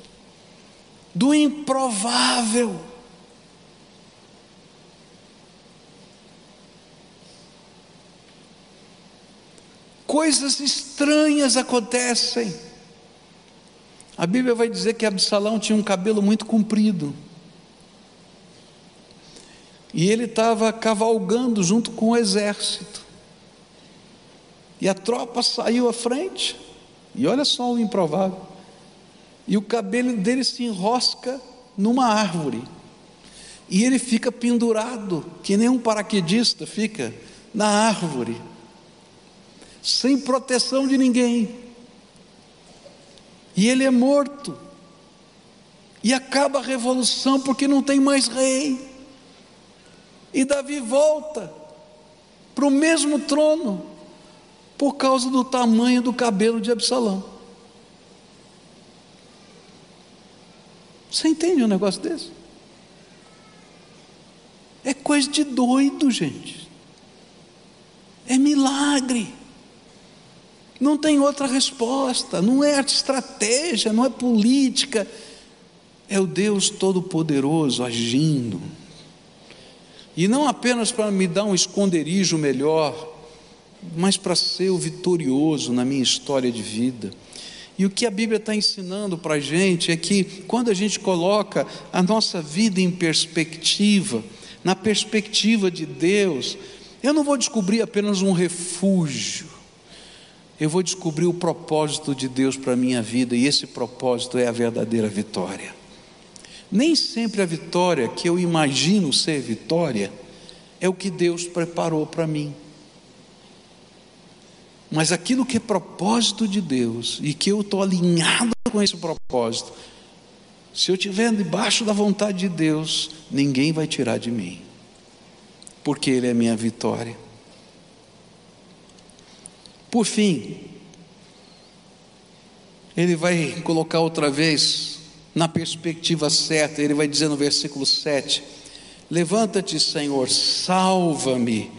do 1.14 1.34
improvável. 1.34 2.78
Coisas 10.06 10.60
estranhas 10.60 11.56
acontecem. 11.56 12.67
A 14.18 14.26
Bíblia 14.26 14.52
vai 14.52 14.68
dizer 14.68 14.94
que 14.94 15.06
Absalão 15.06 15.60
tinha 15.60 15.78
um 15.78 15.82
cabelo 15.82 16.20
muito 16.20 16.44
comprido. 16.44 17.14
E 19.94 20.10
ele 20.10 20.24
estava 20.24 20.72
cavalgando 20.72 21.62
junto 21.62 21.92
com 21.92 22.08
o 22.08 22.16
exército. 22.16 23.06
E 24.80 24.88
a 24.88 24.94
tropa 24.94 25.40
saiu 25.40 25.88
à 25.88 25.92
frente. 25.92 26.56
E 27.14 27.28
olha 27.28 27.44
só 27.44 27.72
o 27.72 27.78
improvável. 27.78 28.40
E 29.46 29.56
o 29.56 29.62
cabelo 29.62 30.16
dele 30.16 30.42
se 30.42 30.64
enrosca 30.64 31.40
numa 31.76 32.06
árvore. 32.06 32.64
E 33.70 33.84
ele 33.84 34.00
fica 34.00 34.32
pendurado, 34.32 35.24
que 35.44 35.56
nem 35.56 35.68
um 35.68 35.78
paraquedista 35.78 36.66
fica, 36.66 37.14
na 37.54 37.66
árvore, 37.66 38.36
sem 39.80 40.18
proteção 40.18 40.88
de 40.88 40.98
ninguém. 40.98 41.67
E 43.58 43.68
ele 43.68 43.82
é 43.82 43.90
morto. 43.90 44.56
E 46.00 46.14
acaba 46.14 46.60
a 46.60 46.62
revolução 46.62 47.40
porque 47.40 47.66
não 47.66 47.82
tem 47.82 47.98
mais 47.98 48.28
rei. 48.28 48.88
E 50.32 50.44
Davi 50.44 50.78
volta 50.78 51.52
para 52.54 52.64
o 52.64 52.70
mesmo 52.70 53.18
trono 53.18 53.84
por 54.78 54.92
causa 54.92 55.28
do 55.28 55.42
tamanho 55.42 56.00
do 56.00 56.12
cabelo 56.12 56.60
de 56.60 56.70
Absalão. 56.70 57.24
Você 61.10 61.26
entende 61.26 61.64
um 61.64 61.66
negócio 61.66 62.00
desse? 62.00 62.30
É 64.84 64.94
coisa 64.94 65.28
de 65.28 65.42
doido, 65.42 66.12
gente. 66.12 66.70
É 68.24 68.38
milagre. 68.38 69.34
Não 70.80 70.96
tem 70.96 71.18
outra 71.18 71.46
resposta. 71.46 72.40
Não 72.40 72.62
é 72.62 72.80
estratégia, 72.80 73.92
não 73.92 74.04
é 74.04 74.10
política. 74.10 75.06
É 76.08 76.18
o 76.18 76.26
Deus 76.26 76.70
Todo-Poderoso 76.70 77.82
agindo. 77.84 78.60
E 80.16 80.26
não 80.26 80.48
apenas 80.48 80.90
para 80.90 81.10
me 81.10 81.26
dar 81.26 81.44
um 81.44 81.54
esconderijo 81.54 82.36
melhor, 82.36 83.14
mas 83.96 84.16
para 84.16 84.34
ser 84.34 84.70
o 84.70 84.78
vitorioso 84.78 85.72
na 85.72 85.84
minha 85.84 86.02
história 86.02 86.50
de 86.50 86.62
vida. 86.62 87.10
E 87.78 87.86
o 87.86 87.90
que 87.90 88.04
a 88.04 88.10
Bíblia 88.10 88.38
está 88.38 88.54
ensinando 88.54 89.16
para 89.16 89.34
a 89.34 89.40
gente 89.40 89.92
é 89.92 89.96
que 89.96 90.24
quando 90.48 90.70
a 90.70 90.74
gente 90.74 90.98
coloca 90.98 91.64
a 91.92 92.02
nossa 92.02 92.42
vida 92.42 92.80
em 92.80 92.90
perspectiva, 92.90 94.24
na 94.64 94.74
perspectiva 94.74 95.70
de 95.70 95.86
Deus, 95.86 96.58
eu 97.00 97.14
não 97.14 97.22
vou 97.22 97.36
descobrir 97.36 97.80
apenas 97.80 98.20
um 98.20 98.32
refúgio, 98.32 99.46
eu 100.60 100.68
vou 100.68 100.82
descobrir 100.82 101.26
o 101.26 101.34
propósito 101.34 102.14
de 102.14 102.28
Deus 102.28 102.56
para 102.56 102.72
a 102.72 102.76
minha 102.76 103.00
vida, 103.00 103.36
e 103.36 103.46
esse 103.46 103.66
propósito 103.66 104.38
é 104.38 104.46
a 104.48 104.52
verdadeira 104.52 105.08
vitória. 105.08 105.74
Nem 106.70 106.94
sempre 106.96 107.40
a 107.40 107.46
vitória 107.46 108.08
que 108.08 108.28
eu 108.28 108.38
imagino 108.38 109.12
ser 109.12 109.40
vitória 109.40 110.12
é 110.80 110.88
o 110.88 110.92
que 110.94 111.10
Deus 111.10 111.44
preparou 111.44 112.06
para 112.06 112.26
mim. 112.26 112.54
Mas 114.90 115.12
aquilo 115.12 115.46
que 115.46 115.58
é 115.58 115.60
propósito 115.60 116.48
de 116.48 116.60
Deus 116.60 117.20
e 117.22 117.32
que 117.34 117.50
eu 117.50 117.60
estou 117.60 117.82
alinhado 117.82 118.50
com 118.70 118.82
esse 118.82 118.96
propósito, 118.96 119.72
se 120.74 120.90
eu 120.90 120.94
estiver 120.94 121.32
debaixo 121.32 121.84
da 121.84 121.92
vontade 121.92 122.38
de 122.38 122.48
Deus, 122.48 123.10
ninguém 123.30 123.72
vai 123.72 123.86
tirar 123.86 124.18
de 124.18 124.30
mim, 124.30 124.60
porque 125.84 126.10
Ele 126.10 126.26
é 126.26 126.34
minha 126.34 126.56
vitória. 126.56 127.27
Por 129.90 130.04
fim, 130.04 130.56
Ele 132.96 133.16
vai 133.16 133.60
colocar 133.64 134.00
outra 134.00 134.30
vez 134.30 134.98
na 135.34 135.48
perspectiva 135.48 136.28
certa. 136.28 136.82
Ele 136.82 136.94
vai 136.94 137.08
dizer 137.08 137.28
no 137.28 137.36
versículo 137.36 137.86
7: 137.86 138.42
Levanta-te, 139.10 139.80
Senhor, 139.80 140.28
salva-me, 140.28 141.70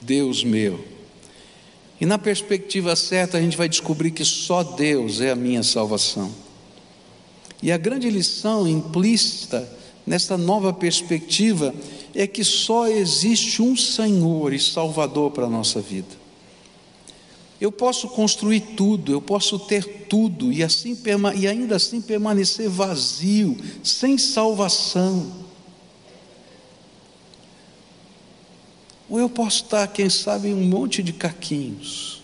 Deus 0.00 0.42
meu. 0.42 0.82
E 2.00 2.06
na 2.06 2.16
perspectiva 2.16 2.94
certa, 2.94 3.38
a 3.38 3.40
gente 3.40 3.56
vai 3.56 3.68
descobrir 3.68 4.12
que 4.12 4.24
só 4.24 4.62
Deus 4.62 5.20
é 5.20 5.30
a 5.30 5.36
minha 5.36 5.62
salvação. 5.62 6.32
E 7.60 7.72
a 7.72 7.76
grande 7.76 8.08
lição 8.08 8.68
implícita 8.68 9.68
nessa 10.06 10.38
nova 10.38 10.72
perspectiva 10.72 11.74
é 12.14 12.26
que 12.26 12.44
só 12.44 12.86
existe 12.86 13.60
um 13.60 13.76
Senhor 13.76 14.52
e 14.52 14.60
Salvador 14.60 15.32
para 15.32 15.46
a 15.46 15.50
nossa 15.50 15.80
vida. 15.80 16.17
Eu 17.60 17.72
posso 17.72 18.08
construir 18.08 18.60
tudo, 18.76 19.12
eu 19.12 19.20
posso 19.20 19.58
ter 19.58 20.06
tudo 20.06 20.52
e, 20.52 20.62
assim, 20.62 20.96
e 21.36 21.46
ainda 21.48 21.76
assim 21.76 22.00
permanecer 22.00 22.68
vazio, 22.68 23.56
sem 23.82 24.16
salvação. 24.16 25.48
Ou 29.08 29.18
eu 29.18 29.28
posso 29.28 29.64
estar, 29.64 29.86
quem 29.88 30.08
sabe, 30.08 30.48
em 30.48 30.54
um 30.54 30.68
monte 30.68 31.02
de 31.02 31.12
caquinhos. 31.12 32.22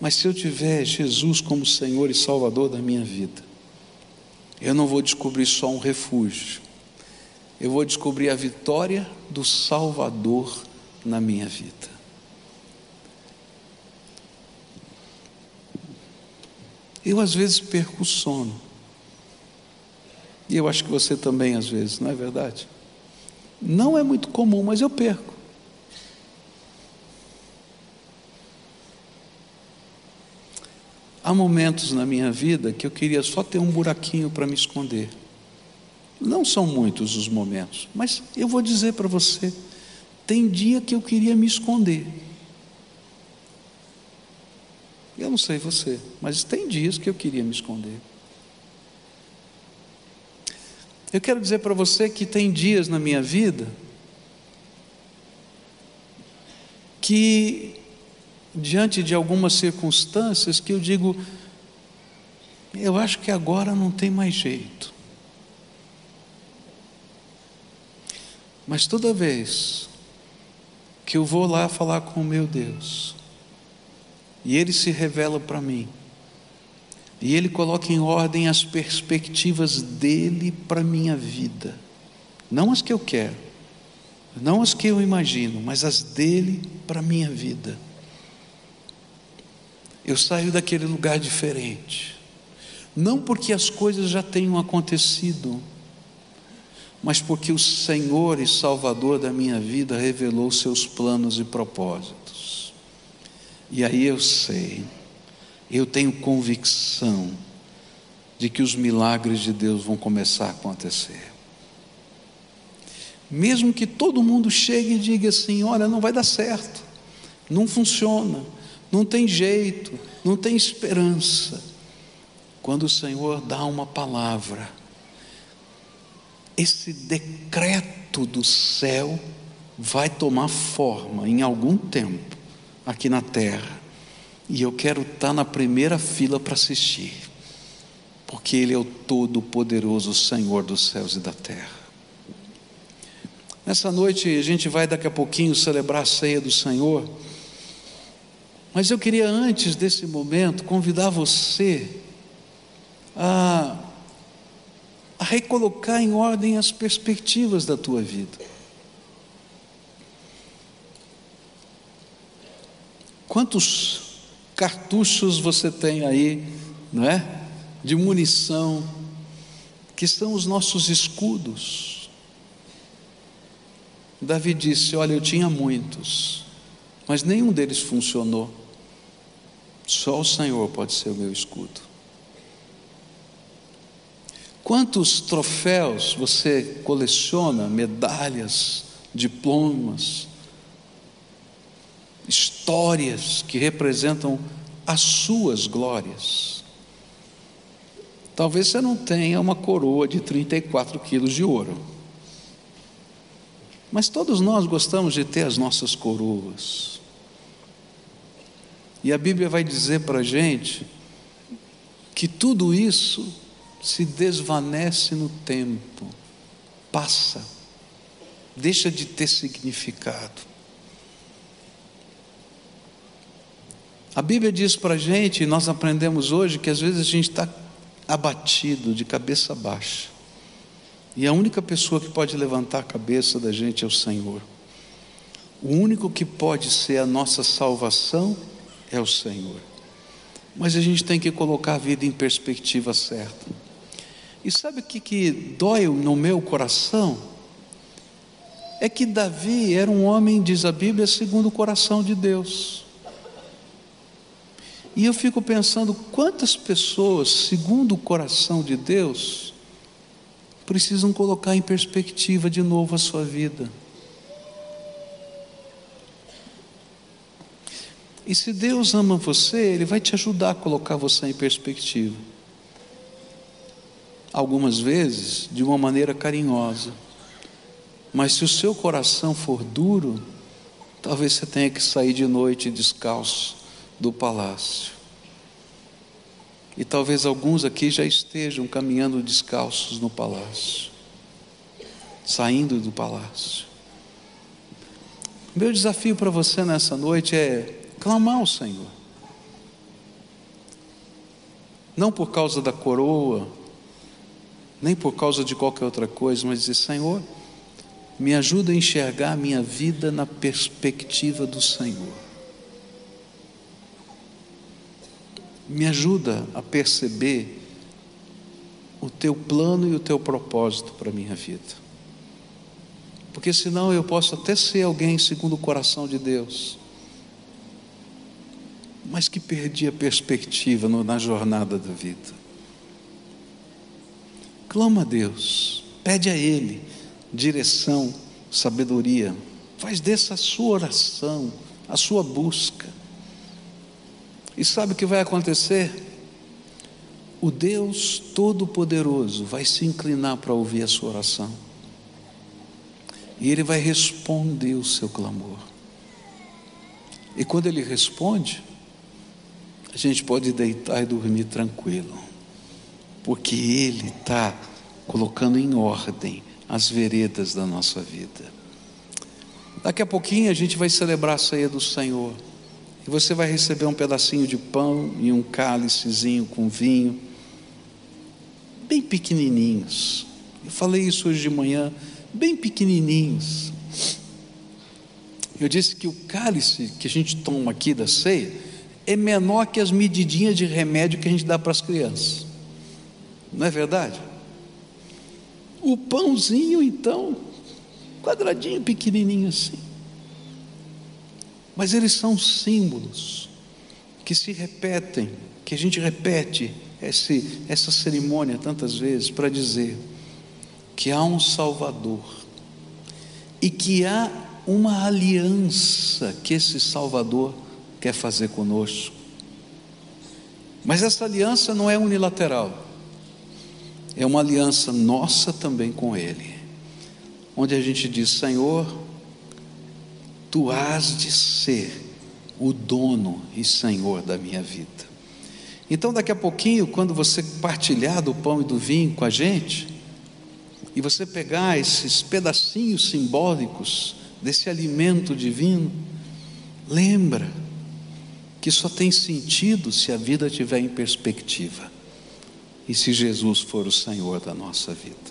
Mas 0.00 0.14
se 0.14 0.26
eu 0.26 0.34
tiver 0.34 0.84
Jesus 0.84 1.40
como 1.40 1.66
Senhor 1.66 2.10
e 2.10 2.14
Salvador 2.14 2.68
da 2.68 2.78
minha 2.78 3.04
vida, 3.04 3.42
eu 4.60 4.74
não 4.74 4.86
vou 4.86 5.02
descobrir 5.02 5.46
só 5.46 5.70
um 5.70 5.78
refúgio, 5.78 6.60
eu 7.60 7.70
vou 7.70 7.84
descobrir 7.84 8.30
a 8.30 8.34
vitória 8.34 9.08
do 9.28 9.44
Salvador 9.44 10.64
na 11.04 11.20
minha 11.20 11.46
vida. 11.46 11.87
Eu 17.04 17.20
às 17.20 17.34
vezes 17.34 17.60
perco 17.60 18.02
o 18.02 18.04
sono. 18.04 18.60
E 20.48 20.56
eu 20.56 20.66
acho 20.66 20.84
que 20.84 20.90
você 20.90 21.16
também 21.16 21.56
às 21.56 21.68
vezes, 21.68 22.00
não 22.00 22.10
é 22.10 22.14
verdade? 22.14 22.66
Não 23.60 23.98
é 23.98 24.02
muito 24.02 24.28
comum, 24.28 24.62
mas 24.62 24.80
eu 24.80 24.88
perco. 24.88 25.34
Há 31.22 31.34
momentos 31.34 31.92
na 31.92 32.06
minha 32.06 32.32
vida 32.32 32.72
que 32.72 32.86
eu 32.86 32.90
queria 32.90 33.22
só 33.22 33.42
ter 33.42 33.58
um 33.58 33.70
buraquinho 33.70 34.30
para 34.30 34.46
me 34.46 34.54
esconder. 34.54 35.10
Não 36.18 36.44
são 36.44 36.66
muitos 36.66 37.16
os 37.16 37.28
momentos, 37.28 37.88
mas 37.94 38.22
eu 38.36 38.48
vou 38.48 38.62
dizer 38.62 38.94
para 38.94 39.06
você: 39.06 39.52
tem 40.26 40.48
dia 40.48 40.80
que 40.80 40.94
eu 40.94 41.02
queria 41.02 41.36
me 41.36 41.46
esconder. 41.46 42.06
Eu 45.18 45.30
não 45.30 45.36
sei 45.36 45.58
você, 45.58 45.98
mas 46.20 46.44
tem 46.44 46.68
dias 46.68 46.96
que 46.96 47.10
eu 47.10 47.14
queria 47.14 47.42
me 47.42 47.50
esconder. 47.50 48.00
Eu 51.12 51.20
quero 51.20 51.40
dizer 51.40 51.58
para 51.58 51.74
você 51.74 52.08
que 52.08 52.24
tem 52.24 52.52
dias 52.52 52.86
na 52.86 52.98
minha 52.98 53.20
vida 53.20 53.66
que, 57.00 57.74
diante 58.54 59.02
de 59.02 59.14
algumas 59.14 59.54
circunstâncias, 59.54 60.60
que 60.60 60.72
eu 60.72 60.78
digo, 60.78 61.16
eu 62.74 62.96
acho 62.96 63.18
que 63.20 63.30
agora 63.30 63.74
não 63.74 63.90
tem 63.90 64.10
mais 64.10 64.34
jeito. 64.34 64.92
Mas 68.66 68.86
toda 68.86 69.14
vez 69.14 69.88
que 71.06 71.16
eu 71.16 71.24
vou 71.24 71.46
lá 71.46 71.70
falar 71.70 72.02
com 72.02 72.20
o 72.20 72.24
meu 72.24 72.46
Deus, 72.46 73.17
e 74.48 74.56
ele 74.56 74.72
se 74.72 74.90
revela 74.90 75.38
para 75.38 75.60
mim. 75.60 75.86
E 77.20 77.34
ele 77.34 77.50
coloca 77.50 77.92
em 77.92 78.00
ordem 78.00 78.48
as 78.48 78.64
perspectivas 78.64 79.82
dele 79.82 80.50
para 80.66 80.82
minha 80.82 81.14
vida. 81.14 81.78
Não 82.50 82.72
as 82.72 82.80
que 82.80 82.90
eu 82.90 82.98
quero, 82.98 83.36
não 84.40 84.62
as 84.62 84.72
que 84.72 84.86
eu 84.86 85.02
imagino, 85.02 85.60
mas 85.60 85.84
as 85.84 86.02
dele 86.02 86.62
para 86.86 87.02
minha 87.02 87.30
vida. 87.30 87.78
Eu 90.02 90.16
saio 90.16 90.50
daquele 90.50 90.86
lugar 90.86 91.18
diferente. 91.18 92.16
Não 92.96 93.20
porque 93.20 93.52
as 93.52 93.68
coisas 93.68 94.08
já 94.08 94.22
tenham 94.22 94.56
acontecido, 94.56 95.60
mas 97.02 97.20
porque 97.20 97.52
o 97.52 97.58
Senhor 97.58 98.40
e 98.40 98.46
Salvador 98.46 99.18
da 99.18 99.30
minha 99.30 99.60
vida 99.60 99.98
revelou 99.98 100.50
seus 100.50 100.86
planos 100.86 101.38
e 101.38 101.44
propósitos. 101.44 102.47
E 103.70 103.84
aí 103.84 104.06
eu 104.06 104.18
sei, 104.18 104.82
eu 105.70 105.84
tenho 105.84 106.12
convicção 106.12 107.30
de 108.38 108.48
que 108.48 108.62
os 108.62 108.74
milagres 108.74 109.40
de 109.40 109.52
Deus 109.52 109.84
vão 109.84 109.96
começar 109.96 110.46
a 110.46 110.50
acontecer. 110.50 111.32
Mesmo 113.30 113.74
que 113.74 113.86
todo 113.86 114.22
mundo 114.22 114.50
chegue 114.50 114.94
e 114.94 114.98
diga 114.98 115.28
assim: 115.28 115.62
olha, 115.62 115.86
não 115.86 116.00
vai 116.00 116.12
dar 116.12 116.24
certo, 116.24 116.82
Não 117.50 117.66
funciona, 117.66 118.42
não 118.90 119.04
tem 119.04 119.28
jeito, 119.28 119.98
não 120.24 120.36
tem 120.36 120.56
esperança. 120.56 121.62
Quando 122.62 122.84
o 122.84 122.88
Senhor 122.88 123.40
dá 123.42 123.64
uma 123.64 123.86
palavra, 123.86 124.70
esse 126.56 126.92
decreto 126.92 128.24
do 128.24 128.42
céu 128.42 129.18
vai 129.78 130.08
tomar 130.08 130.48
forma 130.48 131.28
em 131.28 131.42
algum 131.42 131.76
tempo 131.76 132.37
aqui 132.88 133.10
na 133.10 133.20
terra. 133.20 133.78
E 134.48 134.62
eu 134.62 134.72
quero 134.72 135.02
estar 135.02 135.34
na 135.34 135.44
primeira 135.44 135.98
fila 135.98 136.40
para 136.40 136.54
assistir, 136.54 137.12
porque 138.26 138.56
Ele 138.56 138.72
é 138.72 138.78
o 138.78 138.84
Todo-Poderoso 138.84 140.14
Senhor 140.14 140.62
dos 140.62 140.88
céus 140.88 141.14
e 141.14 141.20
da 141.20 141.34
terra. 141.34 141.68
Nessa 143.66 143.92
noite 143.92 144.34
a 144.34 144.42
gente 144.42 144.70
vai 144.70 144.86
daqui 144.86 145.06
a 145.06 145.10
pouquinho 145.10 145.54
celebrar 145.54 146.00
a 146.00 146.06
ceia 146.06 146.40
do 146.40 146.50
Senhor, 146.50 147.06
mas 148.72 148.90
eu 148.90 148.98
queria 148.98 149.28
antes 149.28 149.76
desse 149.76 150.06
momento 150.06 150.64
convidar 150.64 151.10
você 151.10 151.86
a, 153.14 153.76
a 155.18 155.24
recolocar 155.24 156.00
em 156.00 156.14
ordem 156.14 156.56
as 156.56 156.72
perspectivas 156.72 157.66
da 157.66 157.76
tua 157.76 158.00
vida. 158.00 158.47
Quantos 163.28 164.00
cartuchos 164.56 165.38
você 165.38 165.70
tem 165.70 166.06
aí, 166.06 166.50
não 166.92 167.04
é? 167.04 167.42
De 167.84 167.94
munição, 167.94 168.82
que 169.94 170.08
são 170.08 170.32
os 170.32 170.46
nossos 170.46 170.88
escudos. 170.88 172.08
Davi 174.20 174.54
disse: 174.54 174.96
Olha, 174.96 175.12
eu 175.12 175.20
tinha 175.20 175.48
muitos, 175.50 176.44
mas 177.06 177.22
nenhum 177.22 177.52
deles 177.52 177.78
funcionou. 177.78 178.50
Só 179.86 180.20
o 180.20 180.24
Senhor 180.24 180.68
pode 180.70 180.92
ser 180.92 181.10
o 181.10 181.14
meu 181.14 181.32
escudo. 181.32 181.80
Quantos 184.62 185.20
troféus 185.22 186.14
você 186.14 186.82
coleciona, 186.84 187.68
medalhas, 187.68 188.84
diplomas, 189.14 190.27
histórias 192.28 193.42
que 193.48 193.58
representam 193.58 194.38
as 194.86 195.00
suas 195.00 195.66
glórias. 195.66 196.62
Talvez 198.36 198.68
você 198.68 198.80
não 198.80 198.96
tenha 198.96 199.40
uma 199.40 199.56
coroa 199.56 200.06
de 200.06 200.20
34 200.20 201.00
quilos 201.00 201.32
de 201.32 201.42
ouro. 201.42 201.76
Mas 203.90 204.08
todos 204.08 204.40
nós 204.40 204.66
gostamos 204.66 205.14
de 205.14 205.24
ter 205.24 205.46
as 205.46 205.56
nossas 205.56 205.94
coroas. 205.94 207.00
E 209.02 209.12
a 209.12 209.18
Bíblia 209.18 209.48
vai 209.48 209.64
dizer 209.64 210.00
para 210.00 210.18
a 210.18 210.22
gente 210.22 210.86
que 212.14 212.28
tudo 212.28 212.74
isso 212.74 213.26
se 213.82 214.04
desvanece 214.04 215.14
no 215.14 215.28
tempo, 215.44 216.06
passa, 216.90 217.42
deixa 218.56 218.90
de 218.90 219.06
ter 219.06 219.28
significado. 219.28 220.42
A 224.18 224.22
Bíblia 224.22 224.50
diz 224.50 224.74
para 224.74 224.94
a 224.94 224.98
gente, 224.98 225.44
e 225.44 225.46
nós 225.46 225.68
aprendemos 225.68 226.32
hoje, 226.32 226.58
que 226.58 226.68
às 226.68 226.80
vezes 226.80 226.98
a 226.98 227.04
gente 227.04 227.30
está 227.30 227.48
abatido, 228.08 228.92
de 228.92 229.04
cabeça 229.04 229.54
baixa. 229.54 230.08
E 231.16 231.24
a 231.24 231.32
única 231.32 231.62
pessoa 231.62 232.00
que 232.00 232.08
pode 232.08 232.36
levantar 232.36 232.80
a 232.80 232.82
cabeça 232.82 233.38
da 233.38 233.52
gente 233.52 233.84
é 233.84 233.86
o 233.86 233.90
Senhor. 233.92 234.42
O 235.62 235.72
único 235.72 236.10
que 236.10 236.24
pode 236.24 236.68
ser 236.68 236.98
a 236.98 237.06
nossa 237.06 237.44
salvação 237.44 238.36
é 238.90 239.00
o 239.00 239.06
Senhor. 239.06 239.60
Mas 240.56 240.74
a 240.74 240.80
gente 240.80 241.04
tem 241.04 241.20
que 241.20 241.30
colocar 241.30 241.74
a 241.74 241.78
vida 241.78 242.04
em 242.04 242.10
perspectiva 242.10 242.92
certa. 242.92 243.46
E 244.44 244.50
sabe 244.50 244.80
o 244.80 244.82
que, 244.82 244.98
que 244.98 245.30
dói 245.30 245.86
no 245.86 246.16
meu 246.16 246.42
coração? 246.42 247.16
É 248.80 248.88
que 248.88 249.06
Davi 249.06 249.74
era 249.74 249.88
um 249.88 250.02
homem, 250.02 250.42
diz 250.42 250.64
a 250.64 250.72
Bíblia, 250.72 251.06
segundo 251.06 251.46
o 251.46 251.52
coração 251.52 252.02
de 252.02 252.16
Deus. 252.16 252.87
E 254.98 255.04
eu 255.04 255.14
fico 255.14 255.40
pensando 255.40 255.94
quantas 255.94 256.56
pessoas, 256.56 257.30
segundo 257.30 257.94
o 257.94 257.96
coração 257.96 258.64
de 258.64 258.76
Deus, 258.76 259.54
precisam 260.66 261.12
colocar 261.12 261.54
em 261.54 261.62
perspectiva 261.62 262.50
de 262.50 262.62
novo 262.62 262.96
a 262.96 262.98
sua 262.98 263.22
vida. 263.22 263.70
E 268.26 268.34
se 268.34 268.52
Deus 268.52 268.92
ama 268.92 269.16
você, 269.16 269.58
Ele 269.58 269.84
vai 269.84 270.00
te 270.00 270.16
ajudar 270.16 270.50
a 270.50 270.54
colocar 270.56 270.96
você 270.96 271.28
em 271.28 271.32
perspectiva. 271.32 272.16
Algumas 274.32 274.80
vezes 274.80 275.48
de 275.52 275.62
uma 275.62 275.78
maneira 275.78 276.12
carinhosa. 276.12 276.92
Mas 278.12 278.32
se 278.32 278.42
o 278.42 278.48
seu 278.48 278.74
coração 278.74 279.32
for 279.32 279.62
duro, 279.62 280.20
talvez 281.00 281.34
você 281.34 281.46
tenha 281.46 281.70
que 281.70 281.80
sair 281.80 282.12
de 282.12 282.26
noite 282.26 282.68
descalço 282.68 283.57
do 283.98 284.12
palácio. 284.12 284.92
E 286.76 286.84
talvez 286.84 287.26
alguns 287.26 287.64
aqui 287.64 287.90
já 287.90 288.04
estejam 288.04 288.66
caminhando 288.66 289.20
descalços 289.20 289.98
no 290.00 290.08
palácio, 290.08 290.92
saindo 292.24 292.78
do 292.78 292.92
palácio. 292.92 293.66
Meu 295.56 295.72
desafio 295.72 296.14
para 296.14 296.30
você 296.30 296.64
nessa 296.64 296.96
noite 296.96 297.34
é 297.34 297.80
clamar 297.98 298.36
ao 298.36 298.46
Senhor. 298.46 298.86
Não 301.96 302.12
por 302.12 302.30
causa 302.30 302.62
da 302.62 302.72
coroa, 302.72 303.48
nem 304.80 304.94
por 304.94 305.16
causa 305.16 305.42
de 305.42 305.56
qualquer 305.56 305.84
outra 305.84 306.06
coisa, 306.06 306.46
mas 306.46 306.60
dizer: 306.60 306.74
Senhor, 306.74 307.20
me 308.20 308.36
ajuda 308.36 308.70
a 308.70 308.74
enxergar 308.76 309.32
a 309.32 309.36
minha 309.36 309.60
vida 309.60 310.12
na 310.12 310.24
perspectiva 310.24 311.44
do 311.44 311.60
Senhor. 311.60 312.27
Me 315.68 315.86
ajuda 315.86 316.46
a 316.54 316.62
perceber 316.62 317.60
o 319.00 319.08
teu 319.08 319.34
plano 319.34 319.88
e 319.88 319.94
o 319.94 320.00
teu 320.00 320.18
propósito 320.18 320.92
para 320.92 321.10
a 321.10 321.12
minha 321.12 321.34
vida. 321.34 321.88
Porque 323.32 323.52
senão 323.52 323.92
eu 323.92 324.02
posso 324.02 324.34
até 324.34 324.56
ser 324.56 324.82
alguém 324.82 325.18
segundo 325.18 325.54
o 325.54 325.58
coração 325.58 326.08
de 326.08 326.18
Deus, 326.18 326.78
mas 329.04 329.28
que 329.28 329.38
perdi 329.38 329.86
a 329.86 329.92
perspectiva 329.92 330.88
na 330.88 331.18
jornada 331.18 331.78
da 331.78 331.92
vida. 331.92 332.36
Clama 334.68 335.02
a 335.02 335.04
Deus, 335.04 335.84
pede 336.02 336.28
a 336.28 336.36
Ele 336.36 336.82
direção, 337.32 338.12
sabedoria, 338.50 339.34
faz 339.76 340.00
dessa 340.00 340.34
a 340.34 340.36
sua 340.36 340.70
oração, 340.70 341.52
a 341.88 341.96
sua 341.96 342.22
busca. 342.22 342.88
E 344.58 344.64
sabe 344.64 344.92
o 344.92 344.96
que 344.96 345.06
vai 345.06 345.20
acontecer? 345.20 345.88
O 347.40 347.48
Deus 347.48 348.18
Todo-Poderoso 348.34 349.44
vai 349.44 349.64
se 349.64 349.86
inclinar 349.86 350.36
para 350.38 350.52
ouvir 350.52 350.82
a 350.82 350.88
sua 350.88 351.10
oração. 351.10 351.48
E 353.40 353.52
Ele 353.52 353.62
vai 353.62 353.78
responder 353.78 354.74
o 354.74 354.82
seu 354.82 355.08
clamor. 355.08 355.60
E 357.36 357.44
quando 357.44 357.68
Ele 357.68 357.84
responde, 357.84 358.60
a 359.94 359.96
gente 359.96 360.24
pode 360.24 360.52
deitar 360.52 361.04
e 361.04 361.06
dormir 361.06 361.44
tranquilo, 361.44 362.18
porque 363.22 363.54
Ele 363.54 364.08
está 364.08 364.60
colocando 365.06 365.56
em 365.56 365.72
ordem 365.76 366.42
as 366.68 366.90
veredas 366.90 367.54
da 367.54 367.64
nossa 367.64 368.00
vida. 368.00 368.52
Daqui 369.84 370.02
a 370.02 370.06
pouquinho 370.06 370.50
a 370.50 370.54
gente 370.54 370.76
vai 370.76 370.90
celebrar 370.90 371.36
a 371.36 371.38
ceia 371.38 371.68
do 371.68 371.80
Senhor. 371.80 372.47
E 373.08 373.10
você 373.10 373.32
vai 373.32 373.50
receber 373.50 373.86
um 373.86 373.94
pedacinho 373.94 374.46
de 374.46 374.58
pão 374.58 375.14
e 375.18 375.32
um 375.32 375.42
cálicezinho 375.42 376.44
com 376.44 376.68
vinho, 376.68 377.18
bem 378.86 379.00
pequenininhos. 379.00 380.26
Eu 380.62 380.70
falei 380.70 381.04
isso 381.04 381.26
hoje 381.26 381.40
de 381.40 381.48
manhã, 381.48 381.90
bem 382.34 382.54
pequenininhos. 382.54 383.72
Eu 385.58 385.70
disse 385.70 385.96
que 385.96 386.06
o 386.06 386.12
cálice 386.12 386.92
que 387.00 387.06
a 387.06 387.10
gente 387.10 387.36
toma 387.36 387.70
aqui 387.70 387.94
da 387.94 388.06
ceia 388.06 388.52
é 389.06 389.16
menor 389.16 389.64
que 389.68 389.80
as 389.80 389.90
medidinhas 389.90 390.54
de 390.54 390.66
remédio 390.66 391.18
que 391.18 391.28
a 391.28 391.30
gente 391.30 391.46
dá 391.46 391.58
para 391.58 391.70
as 391.70 391.80
crianças. 391.80 392.44
Não 393.50 393.64
é 393.64 393.70
verdade? 393.70 394.20
O 395.80 395.96
pãozinho, 395.96 396.82
então, 396.82 397.38
quadradinho, 398.22 398.82
pequenininho 398.82 399.48
assim 399.48 399.87
mas 401.78 401.94
eles 401.94 402.10
são 402.10 402.36
símbolos 402.36 403.48
que 404.24 404.34
se 404.34 404.50
repetem, 404.50 405.30
que 405.64 405.76
a 405.76 405.78
gente 405.78 406.00
repete 406.00 406.74
esse, 407.00 407.60
essa 407.68 407.92
cerimônia 407.92 408.58
tantas 408.58 408.96
vezes 408.96 409.30
para 409.30 409.48
dizer 409.48 409.96
que 410.96 411.12
há 411.12 411.22
um 411.22 411.38
Salvador 411.38 412.24
e 413.62 413.70
que 413.70 414.04
há 414.04 414.28
uma 414.66 415.06
aliança 415.06 416.36
que 416.42 416.52
esse 416.52 416.80
Salvador 416.80 417.54
quer 418.00 418.12
fazer 418.12 418.48
conosco. 418.48 419.14
Mas 420.84 421.04
essa 421.04 421.26
aliança 421.26 421.76
não 421.76 421.88
é 421.88 421.96
unilateral, 421.96 422.88
é 424.16 424.26
uma 424.26 424.40
aliança 424.40 424.92
nossa 424.92 425.52
também 425.52 425.92
com 425.92 426.16
Ele, 426.16 426.56
onde 427.56 427.76
a 427.76 427.80
gente 427.80 428.08
diz: 428.08 428.30
Senhor, 428.30 429.07
tu 430.50 430.70
has 430.70 431.18
de 431.18 431.30
ser 431.30 431.90
o 432.58 432.72
dono 432.72 433.42
e 433.56 433.62
senhor 433.64 434.22
da 434.22 434.36
minha 434.36 434.62
vida. 434.62 435.08
Então, 435.90 436.12
daqui 436.12 436.30
a 436.30 436.36
pouquinho, 436.36 436.86
quando 436.86 437.14
você 437.14 437.42
partilhar 437.42 438.20
do 438.20 438.34
pão 438.34 438.60
e 438.60 438.64
do 438.64 438.76
vinho 438.76 439.14
com 439.14 439.24
a 439.24 439.30
gente, 439.30 439.88
e 440.94 441.00
você 441.00 441.24
pegar 441.24 441.78
esses 441.78 442.22
pedacinhos 442.22 443.10
simbólicos 443.10 444.16
desse 444.42 444.68
alimento 444.68 445.34
divino, 445.34 445.90
lembra 446.88 447.48
que 448.60 448.70
só 448.70 448.88
tem 448.88 449.10
sentido 449.10 449.92
se 449.92 450.12
a 450.12 450.16
vida 450.16 450.48
estiver 450.48 450.80
em 450.80 450.88
perspectiva 450.88 451.90
e 452.88 452.94
se 452.94 453.12
Jesus 453.12 453.60
for 453.60 453.86
o 453.86 453.92
Senhor 453.92 454.40
da 454.40 454.52
nossa 454.52 454.92
vida. 454.92 455.28